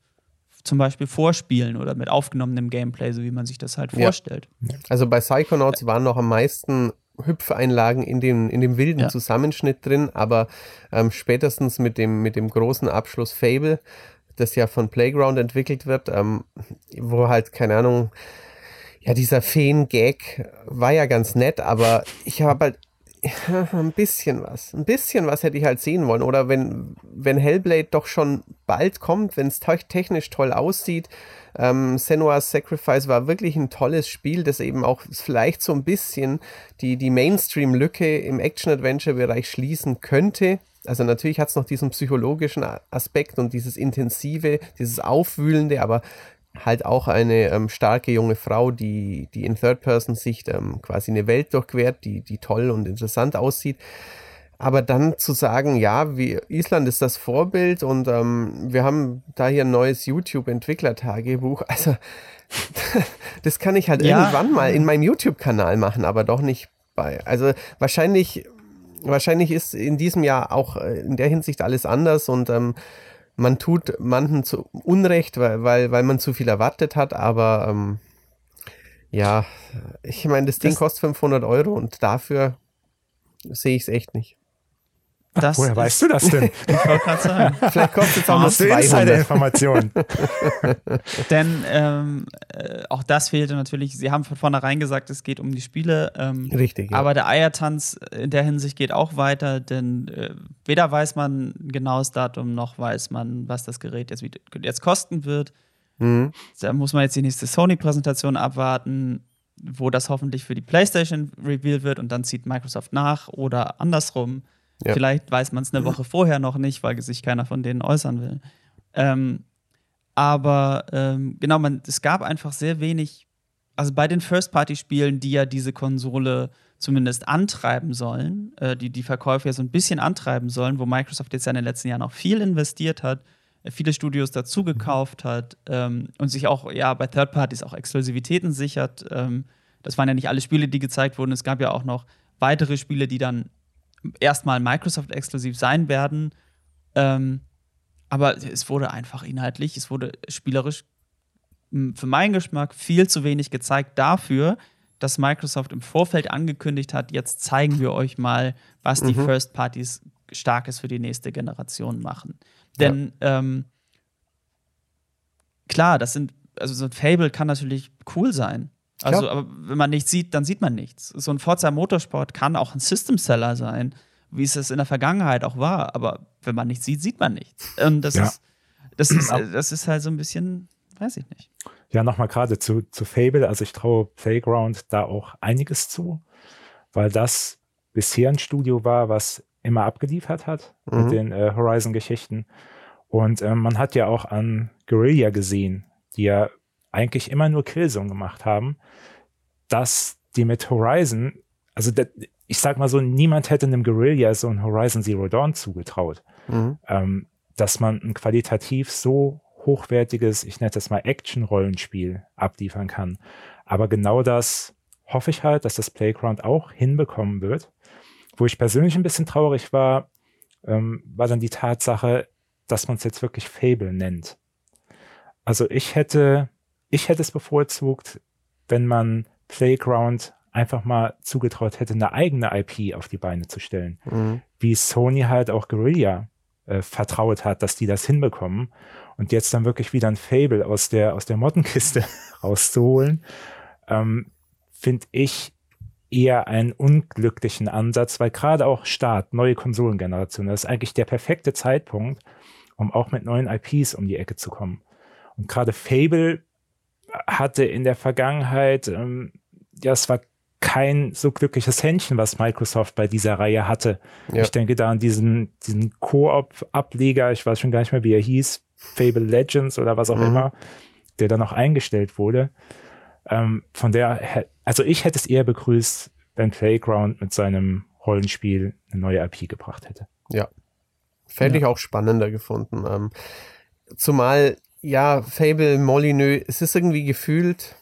[0.64, 4.00] zum Beispiel Vorspielen oder mit aufgenommenem Gameplay, so wie man sich das halt ja.
[4.00, 4.48] vorstellt.
[4.90, 6.92] Also bei Psychonauts waren noch am meisten
[7.24, 9.10] Hüpfeinlagen in dem, in dem wilden ja.
[9.10, 10.48] Zusammenschnitt drin, aber
[10.92, 13.80] ähm, spätestens mit dem, mit dem großen Abschluss Fable,
[14.36, 16.44] das ja von Playground entwickelt wird, ähm,
[16.98, 18.12] wo halt, keine Ahnung,
[19.06, 22.80] ja, dieser Feen-Gag war ja ganz nett, aber ich habe halt
[23.72, 24.74] ein bisschen was.
[24.74, 26.24] Ein bisschen was hätte ich halt sehen wollen.
[26.24, 31.08] Oder wenn, wenn Hellblade doch schon bald kommt, wenn es technisch toll aussieht.
[31.58, 36.40] Ähm, Senua's Sacrifice war wirklich ein tolles Spiel, das eben auch vielleicht so ein bisschen
[36.82, 40.60] die, die Mainstream-Lücke im Action-Adventure-Bereich schließen könnte.
[40.86, 46.02] Also natürlich hat es noch diesen psychologischen Aspekt und dieses Intensive, dieses Aufwühlende, aber
[46.64, 51.54] halt auch eine ähm, starke junge Frau, die, die in Third-Person-Sicht ähm, quasi eine Welt
[51.54, 53.78] durchquert, die, die toll und interessant aussieht.
[54.58, 59.48] Aber dann zu sagen, ja, wie Island ist das Vorbild und ähm, wir haben da
[59.48, 61.64] hier ein neues YouTube-Entwicklertagebuch.
[61.68, 61.96] Also
[63.42, 64.20] das kann ich halt ja.
[64.20, 67.20] irgendwann mal in meinem YouTube-Kanal machen, aber doch nicht bei.
[67.26, 68.46] Also wahrscheinlich,
[69.02, 72.76] wahrscheinlich ist in diesem Jahr auch äh, in der Hinsicht alles anders und ähm,
[73.36, 78.00] man tut manchen zu Unrecht, weil, weil, weil man zu viel erwartet hat, aber ähm,
[79.12, 79.46] ja,
[80.04, 82.58] ich meine, das Ding das kostet 500 Euro und dafür
[83.44, 84.38] sehe ich es echt nicht.
[85.36, 86.46] Das Woher weißt du das denn?
[86.68, 87.56] ich wollte gerade sagen.
[87.72, 89.20] Vielleicht kostet es auch nur 200.
[89.20, 89.92] Informationen.
[91.30, 93.98] Denn ähm, äh, auch das fehlte natürlich.
[93.98, 96.14] Sie haben von vornherein gesagt, es geht um die Spiele.
[96.16, 96.92] Ähm, Richtig.
[96.92, 96.98] Ja.
[96.98, 101.70] Aber der Eiertanz in der Hinsicht geht auch weiter, denn äh, weder weiß man ein
[101.70, 104.24] genaues Datum, noch weiß man, was das Gerät jetzt,
[104.62, 105.52] jetzt kosten wird.
[105.98, 106.32] Mhm.
[106.60, 109.24] Da muss man jetzt die nächste Sony-Präsentation abwarten,
[109.62, 114.44] wo das hoffentlich für die PlayStation revealed wird und dann zieht Microsoft nach oder andersrum.
[114.84, 114.94] Ja.
[114.94, 118.22] Vielleicht weiß man es eine Woche vorher noch nicht, weil sich keiner von denen äußern
[118.22, 118.42] will.
[118.94, 119.46] Ähm,
[120.16, 123.28] aber ähm, genau, man, es gab einfach sehr wenig,
[123.76, 129.48] also bei den First-Party-Spielen, die ja diese Konsole zumindest antreiben sollen, äh, die die Verkäufe
[129.48, 132.12] ja so ein bisschen antreiben sollen, wo Microsoft jetzt ja in den letzten Jahren auch
[132.12, 133.24] viel investiert hat,
[133.64, 138.52] äh, viele Studios dazugekauft hat ähm, und sich auch ja bei Third Parties auch Exklusivitäten
[138.52, 139.06] sichert.
[139.10, 139.46] Ähm,
[139.84, 141.32] das waren ja nicht alle Spiele, die gezeigt wurden.
[141.32, 142.06] Es gab ja auch noch
[142.40, 143.50] weitere Spiele, die dann
[144.20, 146.32] erstmal Microsoft-exklusiv sein werden.
[146.96, 147.42] Ähm,
[148.10, 150.86] aber es wurde einfach inhaltlich, es wurde spielerisch
[151.96, 154.58] für meinen Geschmack viel zu wenig gezeigt dafür,
[155.00, 159.08] dass Microsoft im Vorfeld angekündigt hat, jetzt zeigen wir euch mal, was mhm.
[159.08, 162.40] die First Parties Starkes für die nächste Generation machen.
[162.80, 163.40] Denn ja.
[163.40, 163.66] ähm,
[165.68, 168.70] klar, das sind, also so ein Fable kann natürlich cool sein.
[169.04, 171.10] Also, aber wenn man nichts sieht, dann sieht man nichts.
[171.10, 173.94] So ein Forza Motorsport kann auch ein System Seller sein,
[174.32, 175.96] wie es es in der Vergangenheit auch war.
[175.96, 177.76] Aber wenn man nichts sieht, sieht man nichts.
[177.84, 178.24] Und das ja.
[178.24, 178.42] ist,
[178.98, 181.52] das ist, das ist halt so ein bisschen, weiß ich nicht.
[181.92, 183.48] Ja, nochmal gerade zu, zu Fable.
[183.48, 186.22] Also ich traue Playground da auch einiges zu,
[186.94, 187.58] weil das
[187.94, 191.04] bisher ein Studio war, was immer abgeliefert hat mhm.
[191.04, 192.46] mit den äh, Horizon-Geschichten.
[193.08, 196.50] Und äh, man hat ja auch an Guerilla gesehen, die ja
[196.96, 198.78] eigentlich immer nur Killzone gemacht haben,
[199.68, 201.34] dass die mit Horizon,
[201.74, 202.08] also der,
[202.48, 206.78] ich sag mal so, niemand hätte einem Guerilla so ein Horizon Zero Dawn zugetraut, mhm.
[206.88, 207.28] ähm,
[207.58, 213.18] dass man ein qualitativ so hochwertiges, ich nenne das mal Action-Rollenspiel abliefern kann.
[213.66, 214.76] Aber genau das
[215.08, 217.72] hoffe ich halt, dass das Playground auch hinbekommen wird.
[218.38, 220.10] Wo ich persönlich ein bisschen traurig war,
[220.66, 222.28] ähm, war dann die Tatsache,
[222.68, 224.38] dass man es jetzt wirklich Fable nennt.
[225.46, 226.50] Also ich hätte
[226.90, 228.22] ich hätte es bevorzugt,
[228.68, 234.00] wenn man Playground einfach mal zugetraut hätte, eine eigene IP auf die Beine zu stellen.
[234.06, 234.42] Mhm.
[234.60, 236.30] Wie Sony halt auch Guerilla
[236.66, 238.72] äh, vertraut hat, dass die das hinbekommen
[239.18, 242.06] und jetzt dann wirklich wieder ein Fable aus der, aus der Mottenkiste
[242.44, 243.24] rauszuholen,
[243.90, 244.32] ähm,
[244.72, 245.54] finde ich
[246.10, 251.52] eher einen unglücklichen Ansatz, weil gerade auch Start, neue Konsolengeneration, das ist eigentlich der perfekte
[251.52, 252.24] Zeitpunkt,
[252.78, 254.82] um auch mit neuen IPs um die Ecke zu kommen.
[255.36, 256.45] Und gerade Fable
[257.28, 259.34] hatte in der Vergangenheit, ähm,
[259.84, 260.22] ja, es war
[260.60, 264.00] kein so glückliches Händchen, was Microsoft bei dieser Reihe hatte.
[264.34, 264.42] Ja.
[264.42, 268.22] Ich denke da an diesen, diesen Koop-Ableger, ich weiß schon gar nicht mehr, wie er
[268.22, 270.28] hieß, Fable Legends oder was auch mhm.
[270.28, 270.54] immer,
[271.20, 272.50] der dann noch eingestellt wurde.
[273.30, 279.02] Ähm, von der, also ich hätte es eher begrüßt, wenn Playground mit seinem Rollenspiel eine
[279.02, 280.08] neue IP gebracht hätte.
[280.30, 280.50] Ja.
[281.26, 281.60] Fände ja.
[281.60, 282.86] ich auch spannender gefunden.
[282.88, 283.10] Ähm,
[283.96, 287.76] zumal, ja, Fable Molyneux, es ist irgendwie gefühlt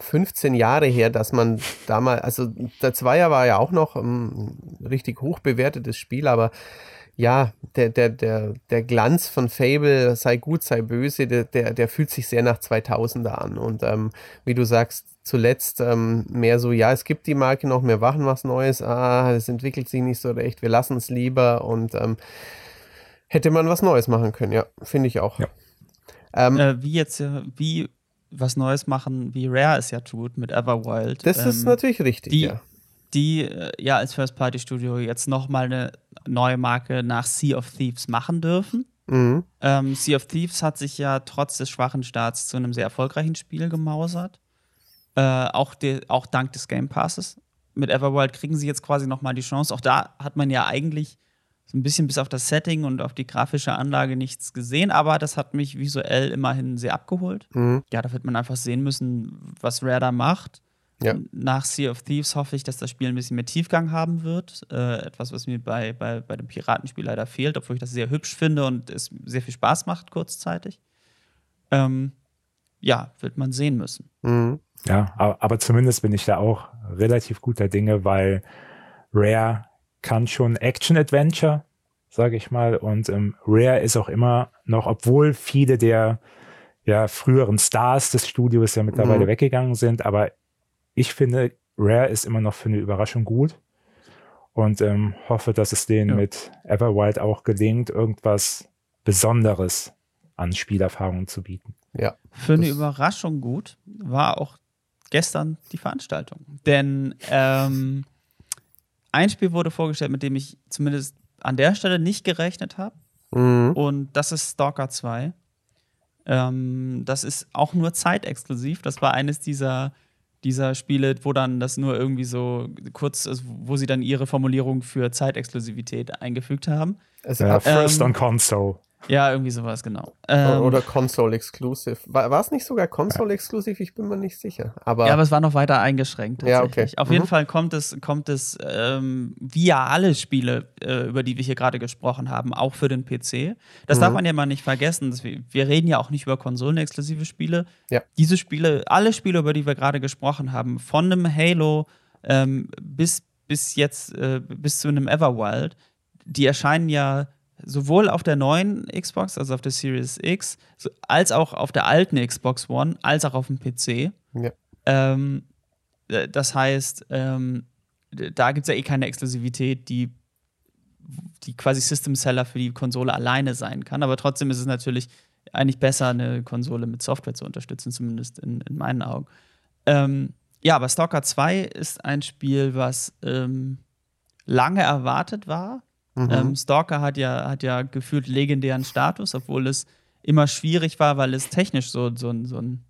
[0.00, 2.46] 15 Jahre her, dass man damals, also
[2.82, 6.50] der Zweier war ja auch noch ein richtig hoch bewertetes Spiel, aber
[7.16, 11.88] ja, der, der, der, der Glanz von Fable, sei gut, sei böse, der, der, der
[11.88, 13.58] fühlt sich sehr nach 2000er an.
[13.58, 14.10] Und ähm,
[14.44, 18.26] wie du sagst, zuletzt ähm, mehr so, ja, es gibt die Marke noch, wir machen
[18.26, 22.16] was Neues, ah, es entwickelt sich nicht so recht, wir lassen es lieber und ähm,
[23.28, 25.38] hätte man was Neues machen können, ja, finde ich auch.
[25.38, 25.48] Ja.
[26.34, 27.22] Ähm, äh, wie jetzt,
[27.56, 27.88] wie
[28.30, 31.26] was Neues machen, wie Rare es ja tut mit Everwild.
[31.26, 32.60] Das ist ähm, natürlich richtig, die, ja
[33.14, 35.92] die äh, ja als First-Party-Studio jetzt nochmal eine
[36.26, 38.86] neue Marke nach Sea of Thieves machen dürfen.
[39.06, 39.44] Mhm.
[39.60, 43.34] Ähm, sea of Thieves hat sich ja trotz des schwachen Starts zu einem sehr erfolgreichen
[43.34, 44.40] Spiel gemausert.
[45.14, 47.40] Äh, auch, de, auch dank des Game Passes.
[47.74, 49.74] Mit Everworld kriegen sie jetzt quasi nochmal die Chance.
[49.74, 51.18] Auch da hat man ja eigentlich
[51.66, 55.18] so ein bisschen bis auf das Setting und auf die grafische Anlage nichts gesehen, aber
[55.18, 57.48] das hat mich visuell immerhin sehr abgeholt.
[57.54, 57.82] Mhm.
[57.92, 60.62] Ja, da wird man einfach sehen müssen, was Rare da macht.
[61.02, 61.14] Ja.
[61.32, 64.62] Nach Sea of Thieves hoffe ich, dass das Spiel ein bisschen mehr Tiefgang haben wird.
[64.70, 68.10] Äh, etwas, was mir bei, bei, bei dem Piratenspiel leider fehlt, obwohl ich das sehr
[68.10, 70.78] hübsch finde und es sehr viel Spaß macht kurzzeitig.
[71.70, 72.12] Ähm,
[72.80, 74.10] ja, wird man sehen müssen.
[74.22, 74.60] Mhm.
[74.86, 78.42] Ja, aber, aber zumindest bin ich da auch relativ guter Dinge, weil
[79.12, 79.64] Rare
[80.02, 81.64] kann schon Action-Adventure,
[82.10, 82.76] sage ich mal.
[82.76, 86.18] Und ähm, Rare ist auch immer noch, obwohl viele der
[86.84, 89.28] ja, früheren Stars des Studios ja mittlerweile mhm.
[89.28, 90.32] weggegangen sind, aber
[90.94, 93.56] ich finde, Rare ist immer noch für eine Überraschung gut
[94.52, 96.16] und ähm, hoffe, dass es denen ja.
[96.16, 98.68] mit Everwild auch gelingt, irgendwas
[99.04, 99.92] Besonderes
[100.36, 101.74] an Spielerfahrungen zu bieten.
[101.94, 102.16] Ja.
[102.32, 104.58] Für eine Überraschung gut war auch
[105.10, 106.40] gestern die Veranstaltung.
[106.66, 108.04] Denn ähm,
[109.12, 112.96] ein Spiel wurde vorgestellt, mit dem ich zumindest an der Stelle nicht gerechnet habe.
[113.30, 113.72] Mhm.
[113.74, 115.32] Und das ist Stalker 2.
[116.26, 118.82] Ähm, das ist auch nur zeitexklusiv.
[118.82, 119.92] Das war eines dieser
[120.44, 124.82] dieser Spiele, wo dann das nur irgendwie so kurz, also wo sie dann ihre Formulierung
[124.82, 126.98] für Zeitexklusivität eingefügt haben.
[127.24, 128.74] Also, ja, First ähm, on Console.
[129.08, 130.12] Ja, irgendwie sowas, genau.
[130.28, 131.98] Ähm, Oder Console Exclusive.
[132.06, 133.82] War, war es nicht sogar Console Exclusive?
[133.82, 134.74] Ich bin mir nicht sicher.
[134.84, 136.42] Aber ja, aber es war noch weiter eingeschränkt.
[136.42, 136.88] Ja, okay.
[136.96, 137.14] Auf mhm.
[137.14, 141.54] jeden Fall kommt es, kommt es ähm, via alle Spiele, äh, über die wir hier
[141.54, 143.56] gerade gesprochen haben, auch für den PC.
[143.86, 144.02] Das mhm.
[144.02, 145.12] darf man ja mal nicht vergessen.
[145.22, 147.66] Wir, wir, reden ja auch nicht über konsolenexklusive Spiele.
[147.90, 148.02] Ja.
[148.18, 151.86] Diese Spiele, alle Spiele, über die wir gerade gesprochen haben, von einem Halo
[152.22, 155.76] ähm, bis, bis jetzt, äh, bis zu einem Everwild,
[156.24, 157.26] die erscheinen ja
[157.64, 160.58] sowohl auf der neuen Xbox, also auf der Series X,
[161.06, 164.12] als auch auf der alten Xbox One, als auch auf dem PC.
[164.34, 164.52] Ja.
[164.86, 165.44] Ähm,
[166.08, 167.66] das heißt, ähm,
[168.10, 170.10] da gibt es ja eh keine Exklusivität, die,
[171.44, 174.02] die quasi System Seller für die Konsole alleine sein kann.
[174.02, 175.08] Aber trotzdem ist es natürlich
[175.52, 179.26] eigentlich besser, eine Konsole mit Software zu unterstützen, zumindest in, in meinen Augen.
[179.86, 183.78] Ähm, ja, aber Stalker 2 ist ein Spiel, was ähm,
[184.44, 185.82] lange erwartet war
[186.14, 186.28] Mhm.
[186.30, 189.86] Ähm, Stalker hat ja, hat ja gefühlt legendären Status, obwohl es
[190.22, 192.84] immer schwierig war, weil es technisch so, so, so ein,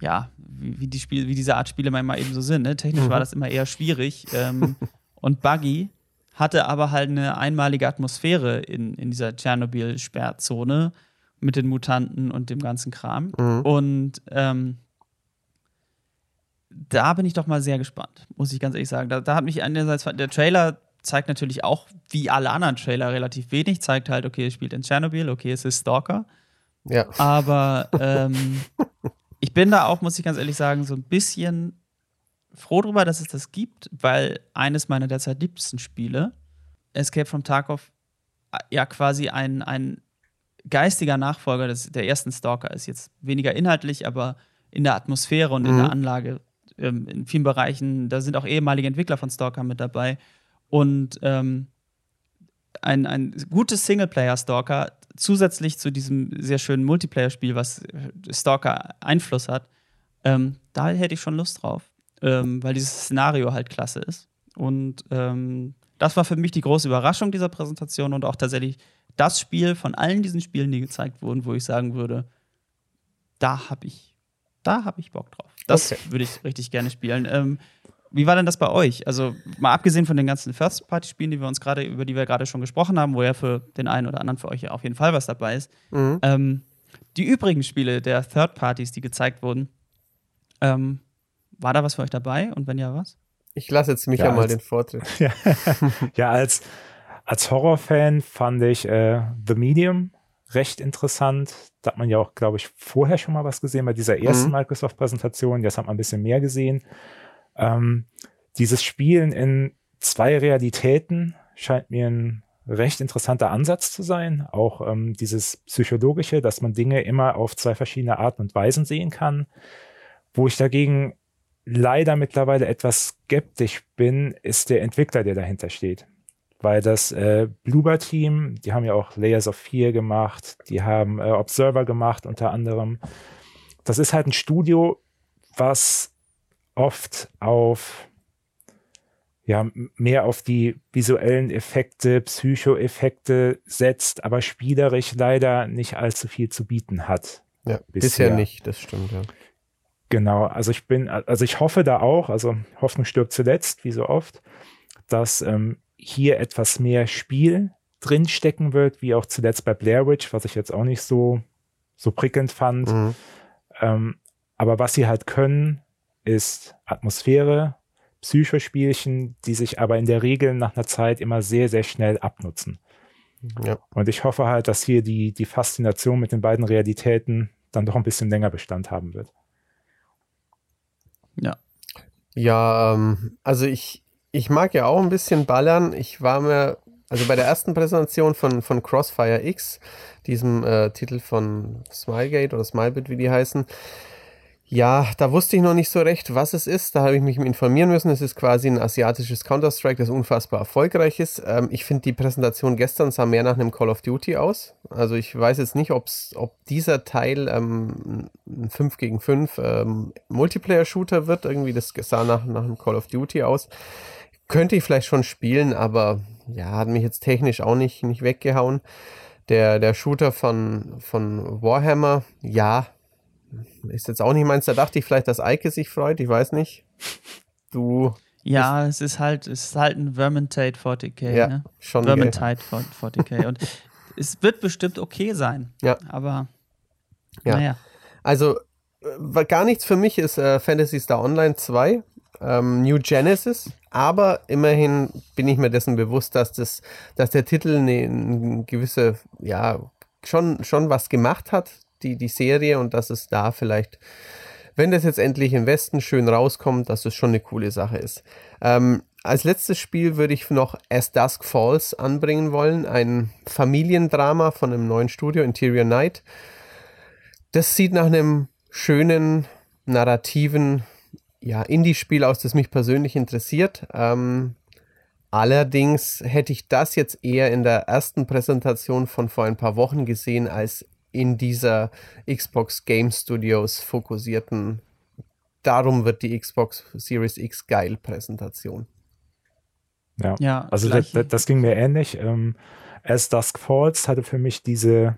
[0.00, 2.62] ja, wie, wie, die Spiele, wie diese Art Spiele manchmal eben so sind.
[2.62, 2.76] Ne?
[2.76, 3.10] Technisch mhm.
[3.10, 4.26] war das immer eher schwierig.
[4.32, 4.76] Ähm,
[5.14, 5.90] und Buggy
[6.34, 10.92] hatte aber halt eine einmalige Atmosphäre in, in dieser Tschernobyl-Sperrzone
[11.40, 13.32] mit den Mutanten und dem ganzen Kram.
[13.38, 13.60] Mhm.
[13.62, 14.78] Und ähm,
[16.70, 19.08] da bin ich doch mal sehr gespannt, muss ich ganz ehrlich sagen.
[19.08, 23.52] Da, da hat mich einerseits der Trailer zeigt natürlich auch, wie alle anderen Trailer, relativ
[23.52, 23.80] wenig.
[23.80, 26.26] Zeigt halt, okay, es spielt in Tschernobyl, okay, es ist Stalker.
[26.84, 27.06] Ja.
[27.18, 28.60] Aber ähm,
[29.40, 31.80] ich bin da auch, muss ich ganz ehrlich sagen, so ein bisschen
[32.54, 36.32] froh drüber, dass es das gibt, weil eines meiner derzeit liebsten Spiele,
[36.92, 37.92] Escape from Tarkov,
[38.70, 40.02] ja quasi ein, ein
[40.68, 42.86] geistiger Nachfolger des, der ersten Stalker ist.
[42.86, 44.36] Jetzt weniger inhaltlich, aber
[44.70, 45.68] in der Atmosphäre und mhm.
[45.68, 46.40] in der Anlage.
[46.78, 50.18] Ähm, in vielen Bereichen, da sind auch ehemalige Entwickler von Stalker mit dabei.
[50.70, 51.66] Und ähm,
[52.80, 57.82] ein, ein gutes Singleplayer-Stalker zusätzlich zu diesem sehr schönen Multiplayer-Spiel, was
[58.30, 59.68] Stalker Einfluss hat,
[60.24, 61.82] ähm, da hätte ich schon Lust drauf,
[62.22, 64.28] ähm, weil dieses Szenario halt klasse ist.
[64.56, 68.78] Und ähm, das war für mich die große Überraschung dieser Präsentation und auch tatsächlich
[69.16, 72.24] das Spiel von allen diesen Spielen, die gezeigt wurden, wo ich sagen würde,
[73.38, 74.14] da habe ich,
[74.62, 75.50] da habe ich Bock drauf.
[75.66, 76.00] Das okay.
[76.10, 77.58] würde ich richtig gerne spielen.
[78.10, 79.06] Wie war denn das bei euch?
[79.06, 82.44] Also mal abgesehen von den ganzen First-Party-Spielen, die wir uns gerade, über die wir gerade
[82.46, 84.96] schon gesprochen haben, wo ja für den einen oder anderen für euch ja auf jeden
[84.96, 85.70] Fall was dabei ist.
[85.90, 86.18] Mhm.
[86.22, 86.62] Ähm,
[87.16, 89.68] die übrigen Spiele der Third-Parties, die gezeigt wurden,
[90.60, 91.00] ähm,
[91.58, 92.52] war da was für euch dabei?
[92.52, 93.16] Und wenn ja, was?
[93.54, 95.02] Ich lasse jetzt Micha ja, mal den Vortritt.
[95.18, 95.30] Ja,
[96.14, 96.62] ja als,
[97.24, 100.12] als Horrorfan fand ich äh, The Medium
[100.52, 101.54] recht interessant.
[101.82, 104.48] Da hat man ja auch, glaube ich, vorher schon mal was gesehen bei dieser ersten
[104.48, 104.56] mhm.
[104.56, 105.62] Microsoft-Präsentation.
[105.62, 106.82] Jetzt hat man ein bisschen mehr gesehen.
[107.60, 108.06] Ähm,
[108.58, 114.46] dieses Spielen in zwei Realitäten scheint mir ein recht interessanter Ansatz zu sein.
[114.50, 119.10] Auch ähm, dieses Psychologische, dass man Dinge immer auf zwei verschiedene Arten und Weisen sehen
[119.10, 119.46] kann.
[120.32, 121.14] Wo ich dagegen
[121.64, 126.06] leider mittlerweile etwas skeptisch bin, ist der Entwickler, der dahinter steht.
[126.60, 131.30] Weil das äh, Bluebird-Team, die haben ja auch Layers of Fear gemacht, die haben äh,
[131.30, 132.98] Observer gemacht unter anderem.
[133.84, 135.00] Das ist halt ein Studio,
[135.56, 136.14] was
[136.74, 138.08] oft auf
[139.50, 146.64] ja, mehr auf die visuellen Effekte, Psychoeffekte setzt, aber spielerisch leider nicht allzu viel zu
[146.64, 147.42] bieten hat.
[147.66, 149.22] Ja, bisher, bisher nicht, das stimmt, ja.
[150.08, 154.06] Genau, also ich bin, also ich hoffe da auch, also Hoffnung stirbt zuletzt, wie so
[154.06, 154.40] oft,
[155.08, 160.44] dass ähm, hier etwas mehr Spiel drinstecken wird, wie auch zuletzt bei Blair Witch, was
[160.44, 161.42] ich jetzt auch nicht so,
[161.96, 162.92] so prickelnd fand.
[162.92, 163.14] Mhm.
[163.80, 164.16] Ähm,
[164.56, 165.82] aber was sie halt können,
[166.24, 167.76] ist Atmosphäre,
[168.20, 172.78] Psychospielchen, die sich aber in der Regel nach einer Zeit immer sehr, sehr schnell abnutzen.
[173.64, 173.78] Ja.
[173.94, 177.96] Und ich hoffe halt, dass hier die, die Faszination mit den beiden Realitäten dann doch
[177.96, 179.32] ein bisschen länger Bestand haben wird.
[181.36, 181.56] Ja.
[182.34, 185.92] Ja, ähm, also ich, ich mag ja auch ein bisschen ballern.
[185.92, 186.78] Ich war mir,
[187.08, 189.80] also bei der ersten Präsentation von, von Crossfire X,
[190.26, 193.66] diesem äh, Titel von Smilegate oder Smilebit, wie die heißen,
[194.72, 196.94] ja, da wusste ich noch nicht so recht, was es ist.
[196.94, 198.08] Da habe ich mich informieren müssen.
[198.08, 201.42] Es ist quasi ein asiatisches Counter-Strike, das unfassbar erfolgreich ist.
[201.44, 204.74] Ähm, ich finde, die Präsentation gestern sah mehr nach einem Call of Duty aus.
[204.88, 210.12] Also ich weiß jetzt nicht, ob's, ob dieser Teil ähm, ein 5 gegen 5 ähm,
[210.28, 211.46] Multiplayer-Shooter wird.
[211.46, 213.68] Irgendwie, das sah nach, nach einem Call of Duty aus.
[214.46, 218.82] Könnte ich vielleicht schon spielen, aber ja, hat mich jetzt technisch auch nicht, nicht weggehauen.
[219.48, 222.86] Der, der Shooter von, von Warhammer, ja,
[223.88, 224.64] ist jetzt auch nicht meins.
[224.64, 226.20] Da dachte ich vielleicht, dass Eike sich freut.
[226.20, 226.84] Ich weiß nicht.
[227.70, 228.14] Du.
[228.42, 231.30] Ja, es ist halt, es ist halt ein Vermintide 40k.
[231.30, 231.64] Ja, ne?
[231.78, 232.04] schon.
[232.04, 232.58] Vermintide
[233.00, 233.46] 40k.
[233.46, 233.58] Und
[234.16, 235.72] es wird bestimmt okay sein.
[235.82, 235.98] Ja.
[236.08, 236.48] Aber,
[237.44, 237.56] ja.
[237.56, 237.76] naja.
[238.22, 238.58] Also,
[239.02, 242.02] äh, gar nichts für mich ist äh, Fantasy Star Online 2.
[242.42, 246.80] Ähm, New Genesis, aber immerhin bin ich mir dessen bewusst, dass das,
[247.14, 249.78] dass der Titel eine, eine gewisse, ja,
[250.24, 251.70] schon, schon was gemacht hat
[252.02, 253.98] die, die Serie und dass es da vielleicht,
[254.76, 258.22] wenn das jetzt endlich im Westen schön rauskommt, dass es schon eine coole Sache ist.
[258.60, 264.72] Ähm, als letztes Spiel würde ich noch As Dusk Falls anbringen wollen, ein Familiendrama von
[264.72, 266.22] einem neuen Studio, Interior Night.
[267.52, 269.46] Das sieht nach einem schönen,
[269.84, 270.84] narrativen
[271.42, 273.86] ja, Indie-Spiel aus, das mich persönlich interessiert.
[273.92, 274.54] Ähm,
[275.30, 280.06] allerdings hätte ich das jetzt eher in der ersten Präsentation von vor ein paar Wochen
[280.06, 281.90] gesehen als in dieser
[282.30, 284.80] Xbox Game Studios fokussierten,
[285.62, 288.86] darum wird die Xbox Series X geil Präsentation.
[290.18, 292.18] Ja, ja also das, das, ging mir ähnlich.
[292.18, 292.56] Ähm,
[293.02, 295.16] As Dusk Falls hatte für mich diese,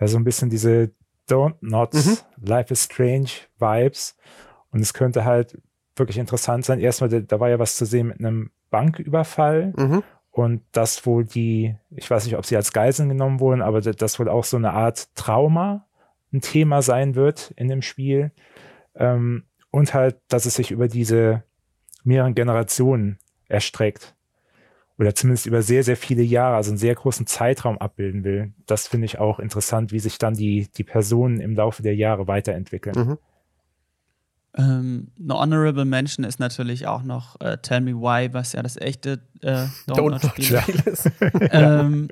[0.00, 0.90] ja, so ein bisschen diese
[1.28, 2.18] Don't Not, mhm.
[2.40, 4.16] Life is Strange Vibes.
[4.70, 5.58] Und es könnte halt
[5.96, 6.80] wirklich interessant sein.
[6.80, 9.72] Erstmal, da war ja was zu sehen mit einem Banküberfall.
[9.76, 10.02] Mhm.
[10.32, 14.18] Und das wohl die, ich weiß nicht, ob sie als Geiseln genommen wurden, aber das
[14.18, 15.86] wohl auch so eine Art Trauma
[16.32, 18.32] ein Thema sein wird in dem Spiel.
[18.94, 21.44] Ähm, und halt, dass es sich über diese
[22.02, 23.18] mehreren Generationen
[23.48, 24.14] erstreckt.
[24.98, 28.52] Oder zumindest über sehr, sehr viele Jahre, also einen sehr großen Zeitraum abbilden will.
[28.66, 32.26] Das finde ich auch interessant, wie sich dann die, die Personen im Laufe der Jahre
[32.26, 32.94] weiterentwickeln.
[32.96, 33.18] Mhm.
[34.54, 38.76] Ähm, eine Honorable Mention ist natürlich auch noch äh, Tell Me Why, was ja das
[38.76, 41.10] echte äh, Donut-Spiel ist.
[41.50, 42.08] ähm,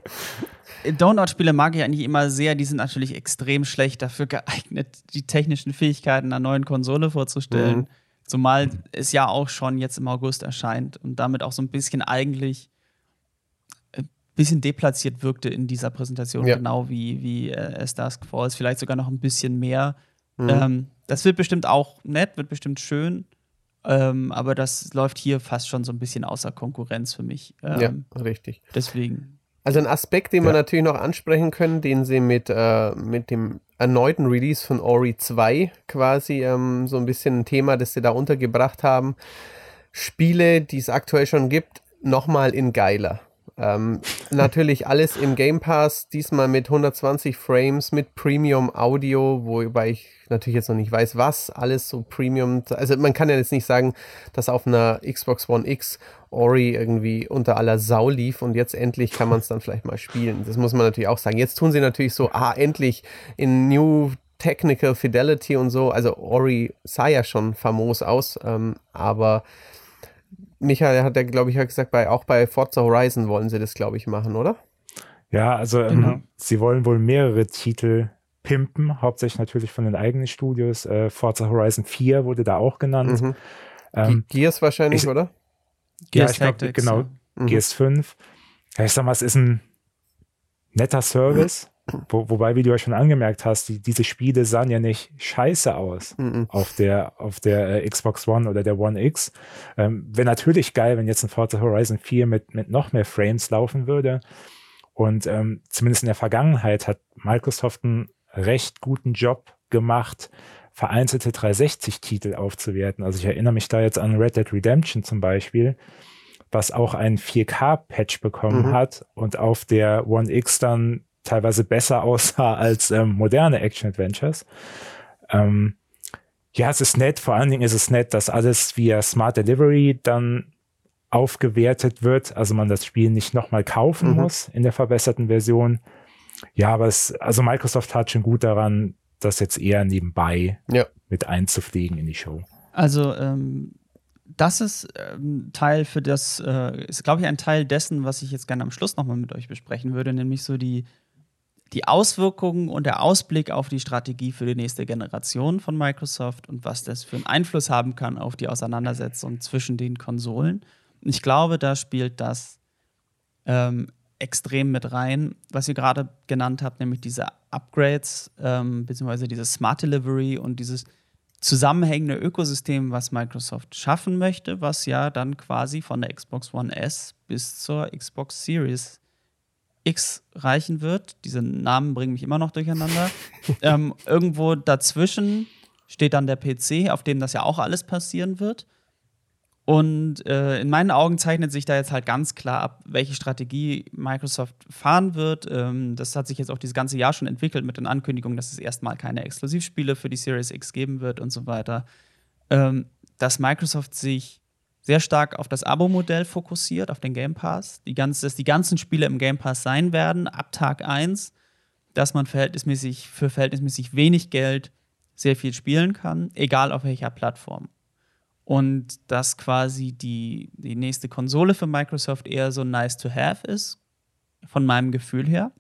[0.96, 2.54] Donut-Spiele mag ich eigentlich immer sehr.
[2.54, 7.80] Die sind natürlich extrem schlecht dafür geeignet, die technischen Fähigkeiten einer neuen Konsole vorzustellen.
[7.80, 7.86] Mhm.
[8.24, 12.00] Zumal es ja auch schon jetzt im August erscheint und damit auch so ein bisschen
[12.00, 12.70] eigentlich
[13.92, 16.56] ein äh, bisschen deplatziert wirkte in dieser Präsentation, ja.
[16.56, 18.54] genau wie, wie äh, As Dusk Falls.
[18.54, 19.96] Vielleicht sogar noch ein bisschen mehr.
[20.40, 20.48] Mhm.
[20.48, 23.24] Ähm, das wird bestimmt auch nett, wird bestimmt schön.
[23.84, 27.54] Ähm, aber das läuft hier fast schon so ein bisschen außer Konkurrenz für mich.
[27.62, 28.60] Ähm, ja, richtig.
[28.74, 29.38] Deswegen.
[29.64, 30.50] Also ein Aspekt, den ja.
[30.50, 35.16] wir natürlich noch ansprechen können, den sie mit, äh, mit dem erneuten Release von Ori
[35.16, 39.16] 2 quasi ähm, so ein bisschen ein Thema, das sie da untergebracht haben.
[39.92, 43.20] Spiele, die es aktuell schon gibt, nochmal in geiler.
[43.60, 44.00] Ähm,
[44.30, 50.54] natürlich alles im Game Pass, diesmal mit 120 Frames, mit Premium Audio, wobei ich natürlich
[50.54, 52.62] jetzt noch nicht weiß, was alles so Premium.
[52.70, 53.92] Also man kann ja jetzt nicht sagen,
[54.32, 55.98] dass auf einer Xbox One X
[56.30, 59.98] Ori irgendwie unter aller Sau lief und jetzt endlich kann man es dann vielleicht mal
[59.98, 60.44] spielen.
[60.46, 61.36] Das muss man natürlich auch sagen.
[61.36, 63.02] Jetzt tun sie natürlich so, ah, endlich
[63.36, 65.90] in New Technical Fidelity und so.
[65.90, 69.42] Also Ori sah ja schon famos aus, ähm, aber
[70.60, 73.96] Michael hat ja, glaube ich, gesagt, bei, auch bei Forza Horizon wollen sie das, glaube
[73.96, 74.56] ich, machen, oder?
[75.30, 76.20] Ja, also ähm, genau.
[76.36, 78.10] sie wollen wohl mehrere Titel
[78.42, 80.86] pimpen, hauptsächlich natürlich von den eigenen Studios.
[80.86, 83.20] Äh, Forza Horizon 4 wurde da auch genannt.
[83.20, 83.34] Mhm.
[83.94, 85.30] Ähm, Gears wahrscheinlich, ich, oder?
[86.10, 87.10] Gears ja, ich glaube, genau, ja.
[87.36, 87.46] mhm.
[87.46, 88.16] Gears 5.
[88.76, 89.60] Ja, ich sag mal, es ist ein
[90.72, 91.69] netter Service.
[92.08, 95.74] Wo, wobei, wie du ja schon angemerkt hast, die, diese Spiele sahen ja nicht scheiße
[95.74, 96.46] aus mhm.
[96.48, 99.32] auf der, auf der äh, Xbox One oder der One X.
[99.76, 103.50] Ähm, Wäre natürlich geil, wenn jetzt ein Forza Horizon 4 mit, mit noch mehr Frames
[103.50, 104.20] laufen würde.
[104.92, 110.30] Und ähm, zumindest in der Vergangenheit hat Microsoft einen recht guten Job gemacht,
[110.72, 113.04] vereinzelte 360-Titel aufzuwerten.
[113.04, 115.76] Also ich erinnere mich da jetzt an Red Dead Redemption zum Beispiel,
[116.50, 118.72] was auch einen 4K-Patch bekommen mhm.
[118.72, 124.46] hat und auf der One X dann teilweise besser aussah als ähm, moderne Action-Adventures.
[125.30, 125.76] Ähm,
[126.52, 130.00] ja, es ist nett, vor allen Dingen ist es nett, dass alles via Smart Delivery
[130.02, 130.52] dann
[131.10, 134.16] aufgewertet wird, also man das Spiel nicht nochmal kaufen mhm.
[134.16, 135.80] muss in der verbesserten Version.
[136.54, 140.86] Ja, aber es, also Microsoft hat schon gut daran, das jetzt eher nebenbei ja.
[141.08, 142.42] mit einzufliegen in die Show.
[142.72, 143.72] Also ähm,
[144.24, 148.30] das ist ähm, Teil für das, äh, ist glaube ich ein Teil dessen, was ich
[148.30, 150.84] jetzt gerne am Schluss nochmal mit euch besprechen würde, nämlich so die
[151.72, 156.64] die Auswirkungen und der Ausblick auf die Strategie für die nächste Generation von Microsoft und
[156.64, 160.62] was das für einen Einfluss haben kann auf die Auseinandersetzung zwischen den Konsolen.
[161.02, 162.58] Ich glaube, da spielt das
[163.46, 169.52] ähm, extrem mit rein, was ihr gerade genannt habt, nämlich diese Upgrades, ähm, beziehungsweise dieses
[169.52, 170.84] Smart Delivery und dieses
[171.40, 177.14] zusammenhängende Ökosystem, was Microsoft schaffen möchte, was ja dann quasi von der Xbox One S
[177.28, 178.99] bis zur Xbox Series
[179.84, 181.16] X reichen wird.
[181.24, 183.10] Diese Namen bringen mich immer noch durcheinander.
[183.62, 185.46] ähm, irgendwo dazwischen
[185.86, 188.66] steht dann der PC, auf dem das ja auch alles passieren wird.
[189.64, 193.84] Und äh, in meinen Augen zeichnet sich da jetzt halt ganz klar ab, welche Strategie
[193.92, 195.46] Microsoft fahren wird.
[195.48, 198.52] Ähm, das hat sich jetzt auch dieses ganze Jahr schon entwickelt mit den Ankündigungen, dass
[198.52, 201.84] es erstmal keine Exklusivspiele für die Series X geben wird und so weiter.
[202.50, 202.86] Ähm,
[203.18, 204.39] dass Microsoft sich
[204.90, 207.80] sehr stark auf das Abo-Modell fokussiert, auf den Game Pass.
[207.84, 211.32] Die ganze, dass die ganzen Spiele im Game Pass sein werden, ab Tag 1,
[211.94, 214.72] dass man verhältnismäßig, für verhältnismäßig wenig Geld
[215.14, 217.68] sehr viel spielen kann, egal auf welcher Plattform.
[218.42, 223.78] Und dass quasi die, die nächste Konsole für Microsoft eher so nice to have ist,
[224.44, 225.52] von meinem Gefühl her.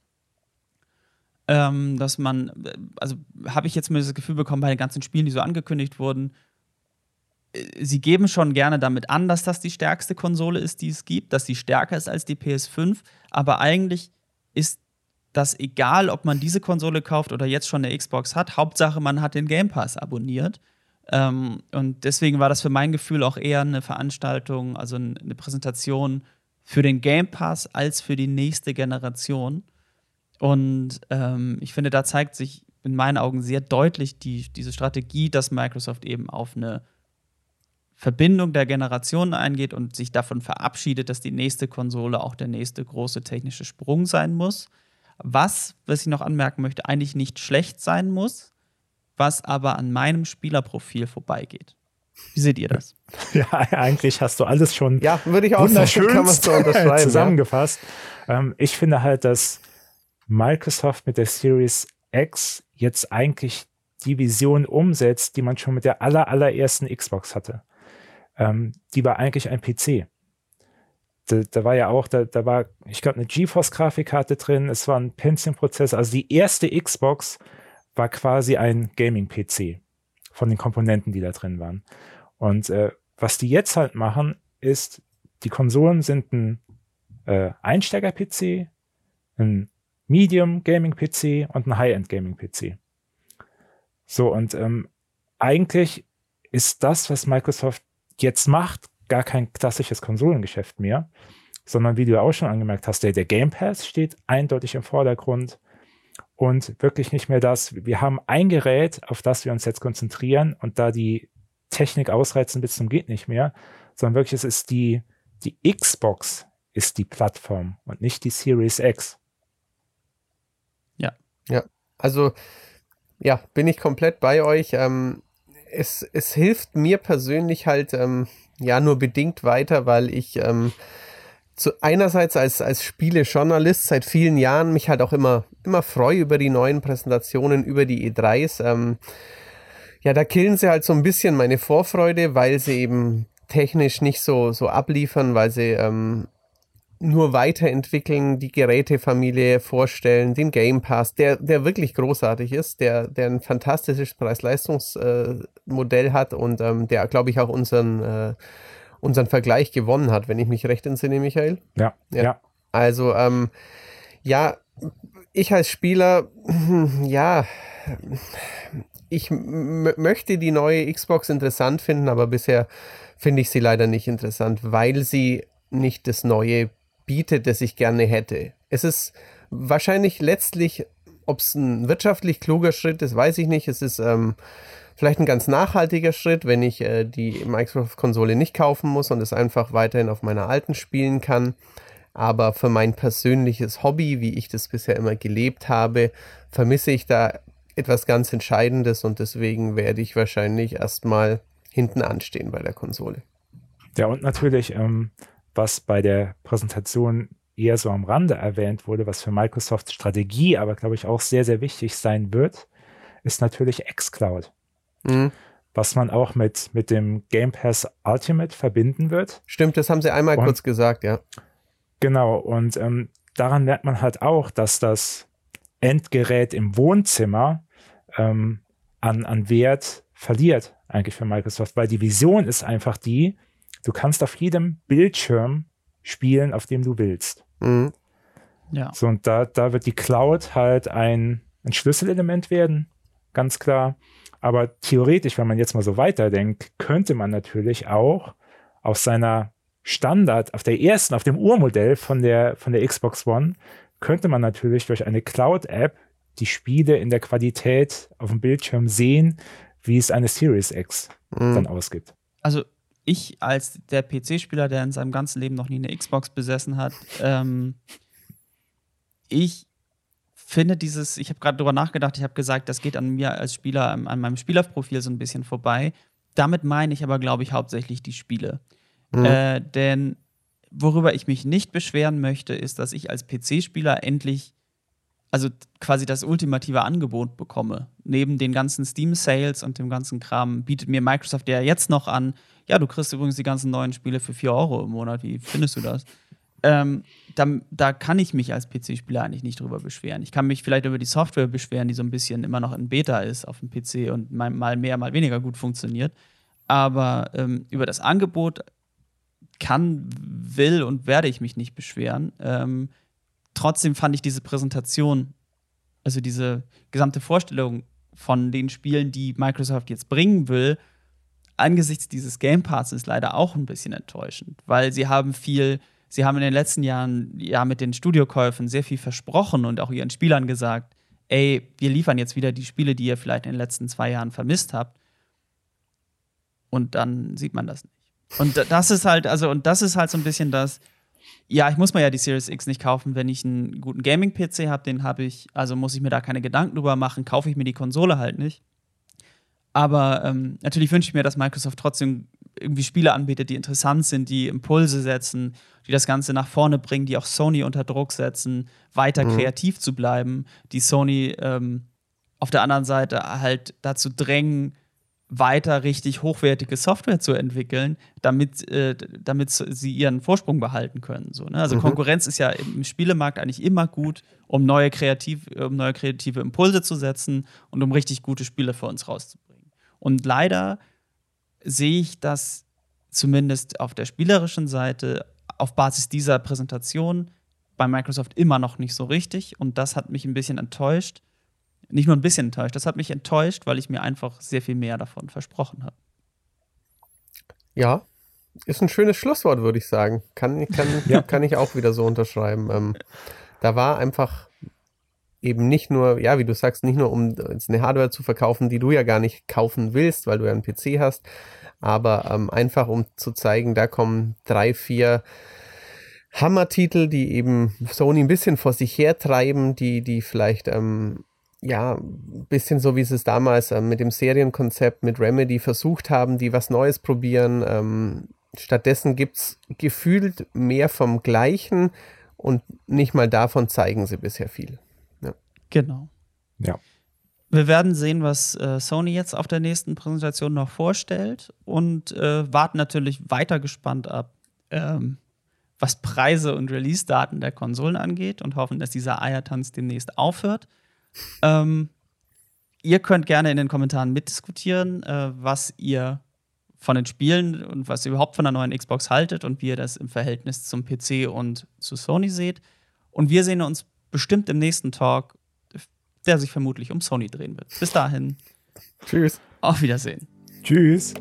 [1.46, 2.50] Ähm, dass man,
[2.96, 3.14] also
[3.46, 6.32] habe ich jetzt mir das Gefühl bekommen, bei den ganzen Spielen, die so angekündigt wurden,
[7.80, 11.32] sie geben schon gerne damit an, dass das die stärkste Konsole ist, die es gibt,
[11.32, 12.98] dass sie stärker ist als die PS5,
[13.30, 14.12] aber eigentlich
[14.54, 14.78] ist
[15.32, 18.56] das egal, ob man diese Konsole kauft oder jetzt schon eine Xbox hat.
[18.56, 20.60] Hauptsache, man hat den Game Pass abonniert.
[21.12, 26.22] Ähm, und deswegen war das für mein Gefühl auch eher eine Veranstaltung, also eine Präsentation
[26.62, 29.62] für den Game Pass als für die nächste Generation.
[30.40, 35.30] Und ähm, ich finde, da zeigt sich in meinen Augen sehr deutlich die, diese Strategie,
[35.30, 36.82] dass Microsoft eben auf eine
[38.00, 42.82] Verbindung der Generationen eingeht und sich davon verabschiedet, dass die nächste Konsole auch der nächste
[42.82, 44.70] große technische Sprung sein muss.
[45.18, 48.54] Was, was ich noch anmerken möchte, eigentlich nicht schlecht sein muss,
[49.18, 51.76] was aber an meinem Spielerprofil vorbeigeht.
[52.32, 52.94] Wie seht ihr das?
[53.34, 57.80] Ja, eigentlich hast du alles schon ja, würde ich auch wunderschön sagen, zusammengefasst.
[58.26, 58.38] Ja.
[58.38, 59.60] Ähm, ich finde halt, dass
[60.26, 63.66] Microsoft mit der Series X jetzt eigentlich
[64.06, 67.62] die Vision umsetzt, die man schon mit der aller, allerersten Xbox hatte
[68.36, 70.06] ähm, die war eigentlich ein PC.
[71.26, 74.98] Da, da war ja auch, da, da war, ich glaube, eine GeForce-Grafikkarte drin, es war
[74.98, 75.98] ein Pentium-Prozessor.
[75.98, 77.38] Also die erste Xbox
[77.94, 79.80] war quasi ein Gaming-PC
[80.32, 81.84] von den Komponenten, die da drin waren.
[82.38, 85.02] Und äh, was die jetzt halt machen, ist,
[85.42, 86.60] die Konsolen sind ein
[87.26, 88.68] äh, Einsteiger-PC,
[89.36, 89.70] ein
[90.06, 92.78] Medium Gaming PC und ein High-End Gaming PC.
[94.06, 94.88] So, und ähm,
[95.38, 96.04] eigentlich
[96.50, 97.84] ist das, was Microsoft
[98.22, 101.10] jetzt macht, gar kein klassisches Konsolengeschäft mehr,
[101.64, 105.58] sondern wie du auch schon angemerkt hast, der, der Game Pass steht eindeutig im Vordergrund
[106.36, 110.56] und wirklich nicht mehr das, wir haben ein Gerät, auf das wir uns jetzt konzentrieren
[110.60, 111.28] und da die
[111.70, 113.52] Technik ausreizen bis zum geht nicht mehr,
[113.94, 115.02] sondern wirklich es ist die,
[115.44, 119.18] die Xbox ist die Plattform und nicht die Series X.
[120.96, 121.12] Ja.
[121.48, 121.64] Ja,
[121.98, 122.32] also
[123.18, 124.70] ja, bin ich komplett bei euch.
[124.72, 125.22] Ähm,
[125.72, 128.26] es, es hilft mir persönlich halt ähm,
[128.58, 130.72] ja nur bedingt weiter, weil ich ähm,
[131.56, 136.38] zu einerseits als, als Spielejournalist seit vielen Jahren mich halt auch immer, immer freue über
[136.38, 138.64] die neuen Präsentationen, über die E3s.
[138.64, 138.98] Ähm,
[140.00, 144.22] ja, da killen sie halt so ein bisschen meine Vorfreude, weil sie eben technisch nicht
[144.22, 146.28] so, so abliefern, weil sie ähm,
[147.02, 153.26] nur weiterentwickeln, die Gerätefamilie vorstellen, den Game Pass, der, der wirklich großartig ist, der, der
[153.26, 158.34] ein fantastisches Preis-Leistungs-Modell äh, hat und ähm, der, glaube ich, auch unseren, äh,
[159.00, 161.56] unseren Vergleich gewonnen hat, wenn ich mich recht entsinne, Michael.
[161.76, 162.22] Ja, ja.
[162.22, 162.40] ja.
[162.70, 163.48] Also, ähm,
[164.22, 164.58] ja,
[165.32, 166.28] ich als Spieler,
[167.02, 167.46] ja,
[169.08, 172.68] ich möchte die neue Xbox interessant finden, aber bisher
[173.16, 176.68] finde ich sie leider nicht interessant, weil sie nicht das neue
[177.06, 178.52] bietet, das ich gerne hätte.
[178.68, 179.12] Es ist
[179.50, 180.86] wahrscheinlich letztlich,
[181.26, 183.68] ob es ein wirtschaftlich kluger Schritt ist, weiß ich nicht.
[183.68, 184.34] Es ist ähm,
[184.96, 189.32] vielleicht ein ganz nachhaltiger Schritt, wenn ich äh, die Microsoft-Konsole nicht kaufen muss und es
[189.32, 191.54] einfach weiterhin auf meiner alten spielen kann.
[192.12, 196.10] Aber für mein persönliches Hobby, wie ich das bisher immer gelebt habe,
[196.50, 197.38] vermisse ich da
[197.76, 201.40] etwas ganz Entscheidendes und deswegen werde ich wahrscheinlich erstmal
[201.70, 203.22] hinten anstehen bei der Konsole.
[203.96, 205.10] Ja, und natürlich, ähm,
[205.54, 210.74] was bei der Präsentation eher so am Rande erwähnt wurde, was für Microsofts Strategie aber,
[210.74, 212.68] glaube ich, auch sehr, sehr wichtig sein wird,
[213.22, 214.52] ist natürlich xCloud.
[215.02, 215.32] Mhm.
[215.74, 219.42] Was man auch mit, mit dem Game Pass Ultimate verbinden wird.
[219.46, 221.20] Stimmt, das haben sie einmal und, kurz gesagt, ja.
[222.00, 225.28] Genau, und ähm, daran lernt man halt auch, dass das
[225.80, 227.64] Endgerät im Wohnzimmer
[228.16, 228.60] ähm,
[229.00, 233.36] an, an Wert verliert, eigentlich für Microsoft, weil die Vision ist einfach die,
[233.84, 235.64] Du kannst auf jedem Bildschirm
[236.02, 237.44] spielen, auf dem du willst.
[237.60, 237.92] Mhm.
[238.72, 238.92] Ja.
[238.94, 242.88] So, und da, da wird die Cloud halt ein, ein Schlüsselelement werden,
[243.32, 243.96] ganz klar.
[244.40, 248.34] Aber theoretisch, wenn man jetzt mal so weiterdenkt, könnte man natürlich auch
[248.82, 249.52] auf seiner
[249.82, 253.54] Standard, auf der ersten, auf dem Urmodell von der, von der Xbox One,
[253.98, 255.96] könnte man natürlich durch eine Cloud-App
[256.38, 259.36] die Spiele in der Qualität auf dem Bildschirm sehen,
[259.82, 261.54] wie es eine Series X mhm.
[261.54, 262.14] dann ausgibt.
[262.40, 262.64] Also
[263.10, 266.92] ich als der PC-Spieler, der in seinem ganzen Leben noch nie eine Xbox besessen hat,
[267.20, 267.74] ähm,
[269.28, 269.66] ich
[270.34, 273.54] finde dieses, ich habe gerade darüber nachgedacht, ich habe gesagt, das geht an mir als
[273.54, 275.92] Spieler, an, an meinem Spielerprofil so ein bisschen vorbei.
[276.34, 278.60] Damit meine ich aber, glaube ich, hauptsächlich die Spiele.
[279.12, 279.24] Mhm.
[279.24, 280.16] Äh, denn
[280.70, 284.54] worüber ich mich nicht beschweren möchte, ist, dass ich als PC-Spieler endlich
[285.30, 285.48] also
[285.80, 287.86] quasi das ultimative Angebot bekomme.
[288.04, 292.34] Neben den ganzen Steam-Sales und dem ganzen Kram bietet mir Microsoft ja jetzt noch an,
[292.70, 295.24] ja, du kriegst übrigens die ganzen neuen Spiele für 4 Euro im Monat.
[295.24, 296.04] Wie findest du das?
[296.62, 297.02] Ähm,
[297.34, 300.22] da, da, kann ich mich als PC-Spieler eigentlich nicht drüber beschweren.
[300.22, 302.88] Ich kann mich vielleicht über die Software beschweren, die so ein bisschen immer noch in
[302.88, 306.12] Beta ist auf dem PC und mal, mehr, mal weniger gut funktioniert.
[306.68, 308.60] Aber ähm, über das Angebot
[309.58, 312.30] kann, will und werde ich mich nicht beschweren.
[312.38, 312.90] Ähm,
[313.54, 315.34] trotzdem fand ich diese Präsentation,
[316.04, 316.62] also diese
[316.92, 317.82] gesamte Vorstellung
[318.14, 320.78] von den Spielen, die Microsoft jetzt bringen will,
[321.60, 326.36] angesichts dieses Game Passes leider auch ein bisschen enttäuschend, weil sie haben viel, sie haben
[326.36, 330.46] in den letzten Jahren ja mit den Studiokäufen sehr viel versprochen und auch ihren Spielern
[330.46, 330.94] gesagt,
[331.28, 334.32] ey, wir liefern jetzt wieder die Spiele, die ihr vielleicht in den letzten zwei Jahren
[334.32, 334.98] vermisst habt.
[336.70, 337.94] Und dann sieht man das nicht.
[338.38, 340.80] Und das ist halt, also, und das ist halt so ein bisschen das,
[341.48, 344.68] ja, ich muss mir ja die Series X nicht kaufen, wenn ich einen guten Gaming-PC
[344.68, 347.56] habe, den habe ich, also muss ich mir da keine Gedanken drüber machen, kaufe ich
[347.56, 348.62] mir die Konsole halt nicht.
[349.72, 352.26] Aber ähm, natürlich wünsche ich mir, dass Microsoft trotzdem
[352.58, 355.54] irgendwie Spiele anbietet, die interessant sind, die Impulse setzen,
[355.86, 359.36] die das Ganze nach vorne bringen, die auch Sony unter Druck setzen, weiter mhm.
[359.36, 361.84] kreativ zu bleiben, die Sony ähm,
[362.38, 364.74] auf der anderen Seite halt dazu drängen,
[365.32, 371.28] weiter richtig hochwertige Software zu entwickeln, damit, äh, damit sie ihren Vorsprung behalten können.
[371.32, 371.58] So, ne?
[371.58, 371.82] Also mhm.
[371.82, 376.82] Konkurrenz ist ja im Spielemarkt eigentlich immer gut, um neue, kreativ, um neue kreative Impulse
[376.82, 379.49] zu setzen und um richtig gute Spiele für uns rauszubringen.
[380.00, 380.78] Und leider
[381.62, 382.64] sehe ich das
[383.10, 385.24] zumindest auf der spielerischen Seite
[385.58, 387.30] auf Basis dieser Präsentation
[387.76, 389.60] bei Microsoft immer noch nicht so richtig.
[389.60, 391.22] Und das hat mich ein bisschen enttäuscht
[391.92, 392.76] nicht nur ein bisschen enttäuscht.
[392.76, 395.96] Das hat mich enttäuscht, weil ich mir einfach sehr viel mehr davon versprochen habe.
[397.74, 398.02] Ja,
[398.66, 400.22] ist ein schönes Schlusswort, würde ich sagen.
[400.34, 401.22] Kann, kann, ja.
[401.22, 402.70] kann ich auch wieder so unterschreiben.
[402.70, 402.96] Ähm,
[403.60, 404.48] da war einfach
[405.42, 408.68] eben nicht nur, ja, wie du sagst, nicht nur um jetzt eine Hardware zu verkaufen,
[408.68, 411.22] die du ja gar nicht kaufen willst, weil du ja einen PC hast,
[411.80, 415.22] aber ähm, einfach um zu zeigen, da kommen drei, vier
[416.32, 421.24] Hammer-Titel, die eben Sony ein bisschen vor sich hertreiben, die, die vielleicht ähm,
[421.62, 426.10] ja, ein bisschen so wie sie es damals äh, mit dem Serienkonzept mit Remedy versucht
[426.10, 427.64] haben, die was Neues probieren.
[427.66, 431.90] Ähm, stattdessen gibt es gefühlt mehr vom Gleichen
[432.36, 434.78] und nicht mal davon zeigen sie bisher viel.
[435.70, 436.08] Genau.
[436.58, 436.78] Ja.
[437.50, 442.52] Wir werden sehen, was äh, Sony jetzt auf der nächsten Präsentation noch vorstellt und äh,
[442.52, 444.34] warten natürlich weiter gespannt ab,
[444.70, 445.18] ähm,
[445.80, 450.68] was Preise und Release-Daten der Konsolen angeht und hoffen, dass dieser Eiertanz demnächst aufhört.
[451.42, 451.88] Ähm,
[452.82, 456.20] ihr könnt gerne in den Kommentaren mitdiskutieren, äh, was ihr
[456.76, 459.76] von den Spielen und was ihr überhaupt von der neuen Xbox haltet und wie ihr
[459.76, 462.62] das im Verhältnis zum PC und zu Sony seht.
[463.10, 465.36] Und wir sehen uns bestimmt im nächsten Talk,
[466.26, 467.68] der sich vermutlich um Sony drehen wird.
[467.78, 468.36] Bis dahin.
[469.06, 469.40] Tschüss.
[469.60, 470.26] Auf Wiedersehen.
[470.62, 471.14] Tschüss.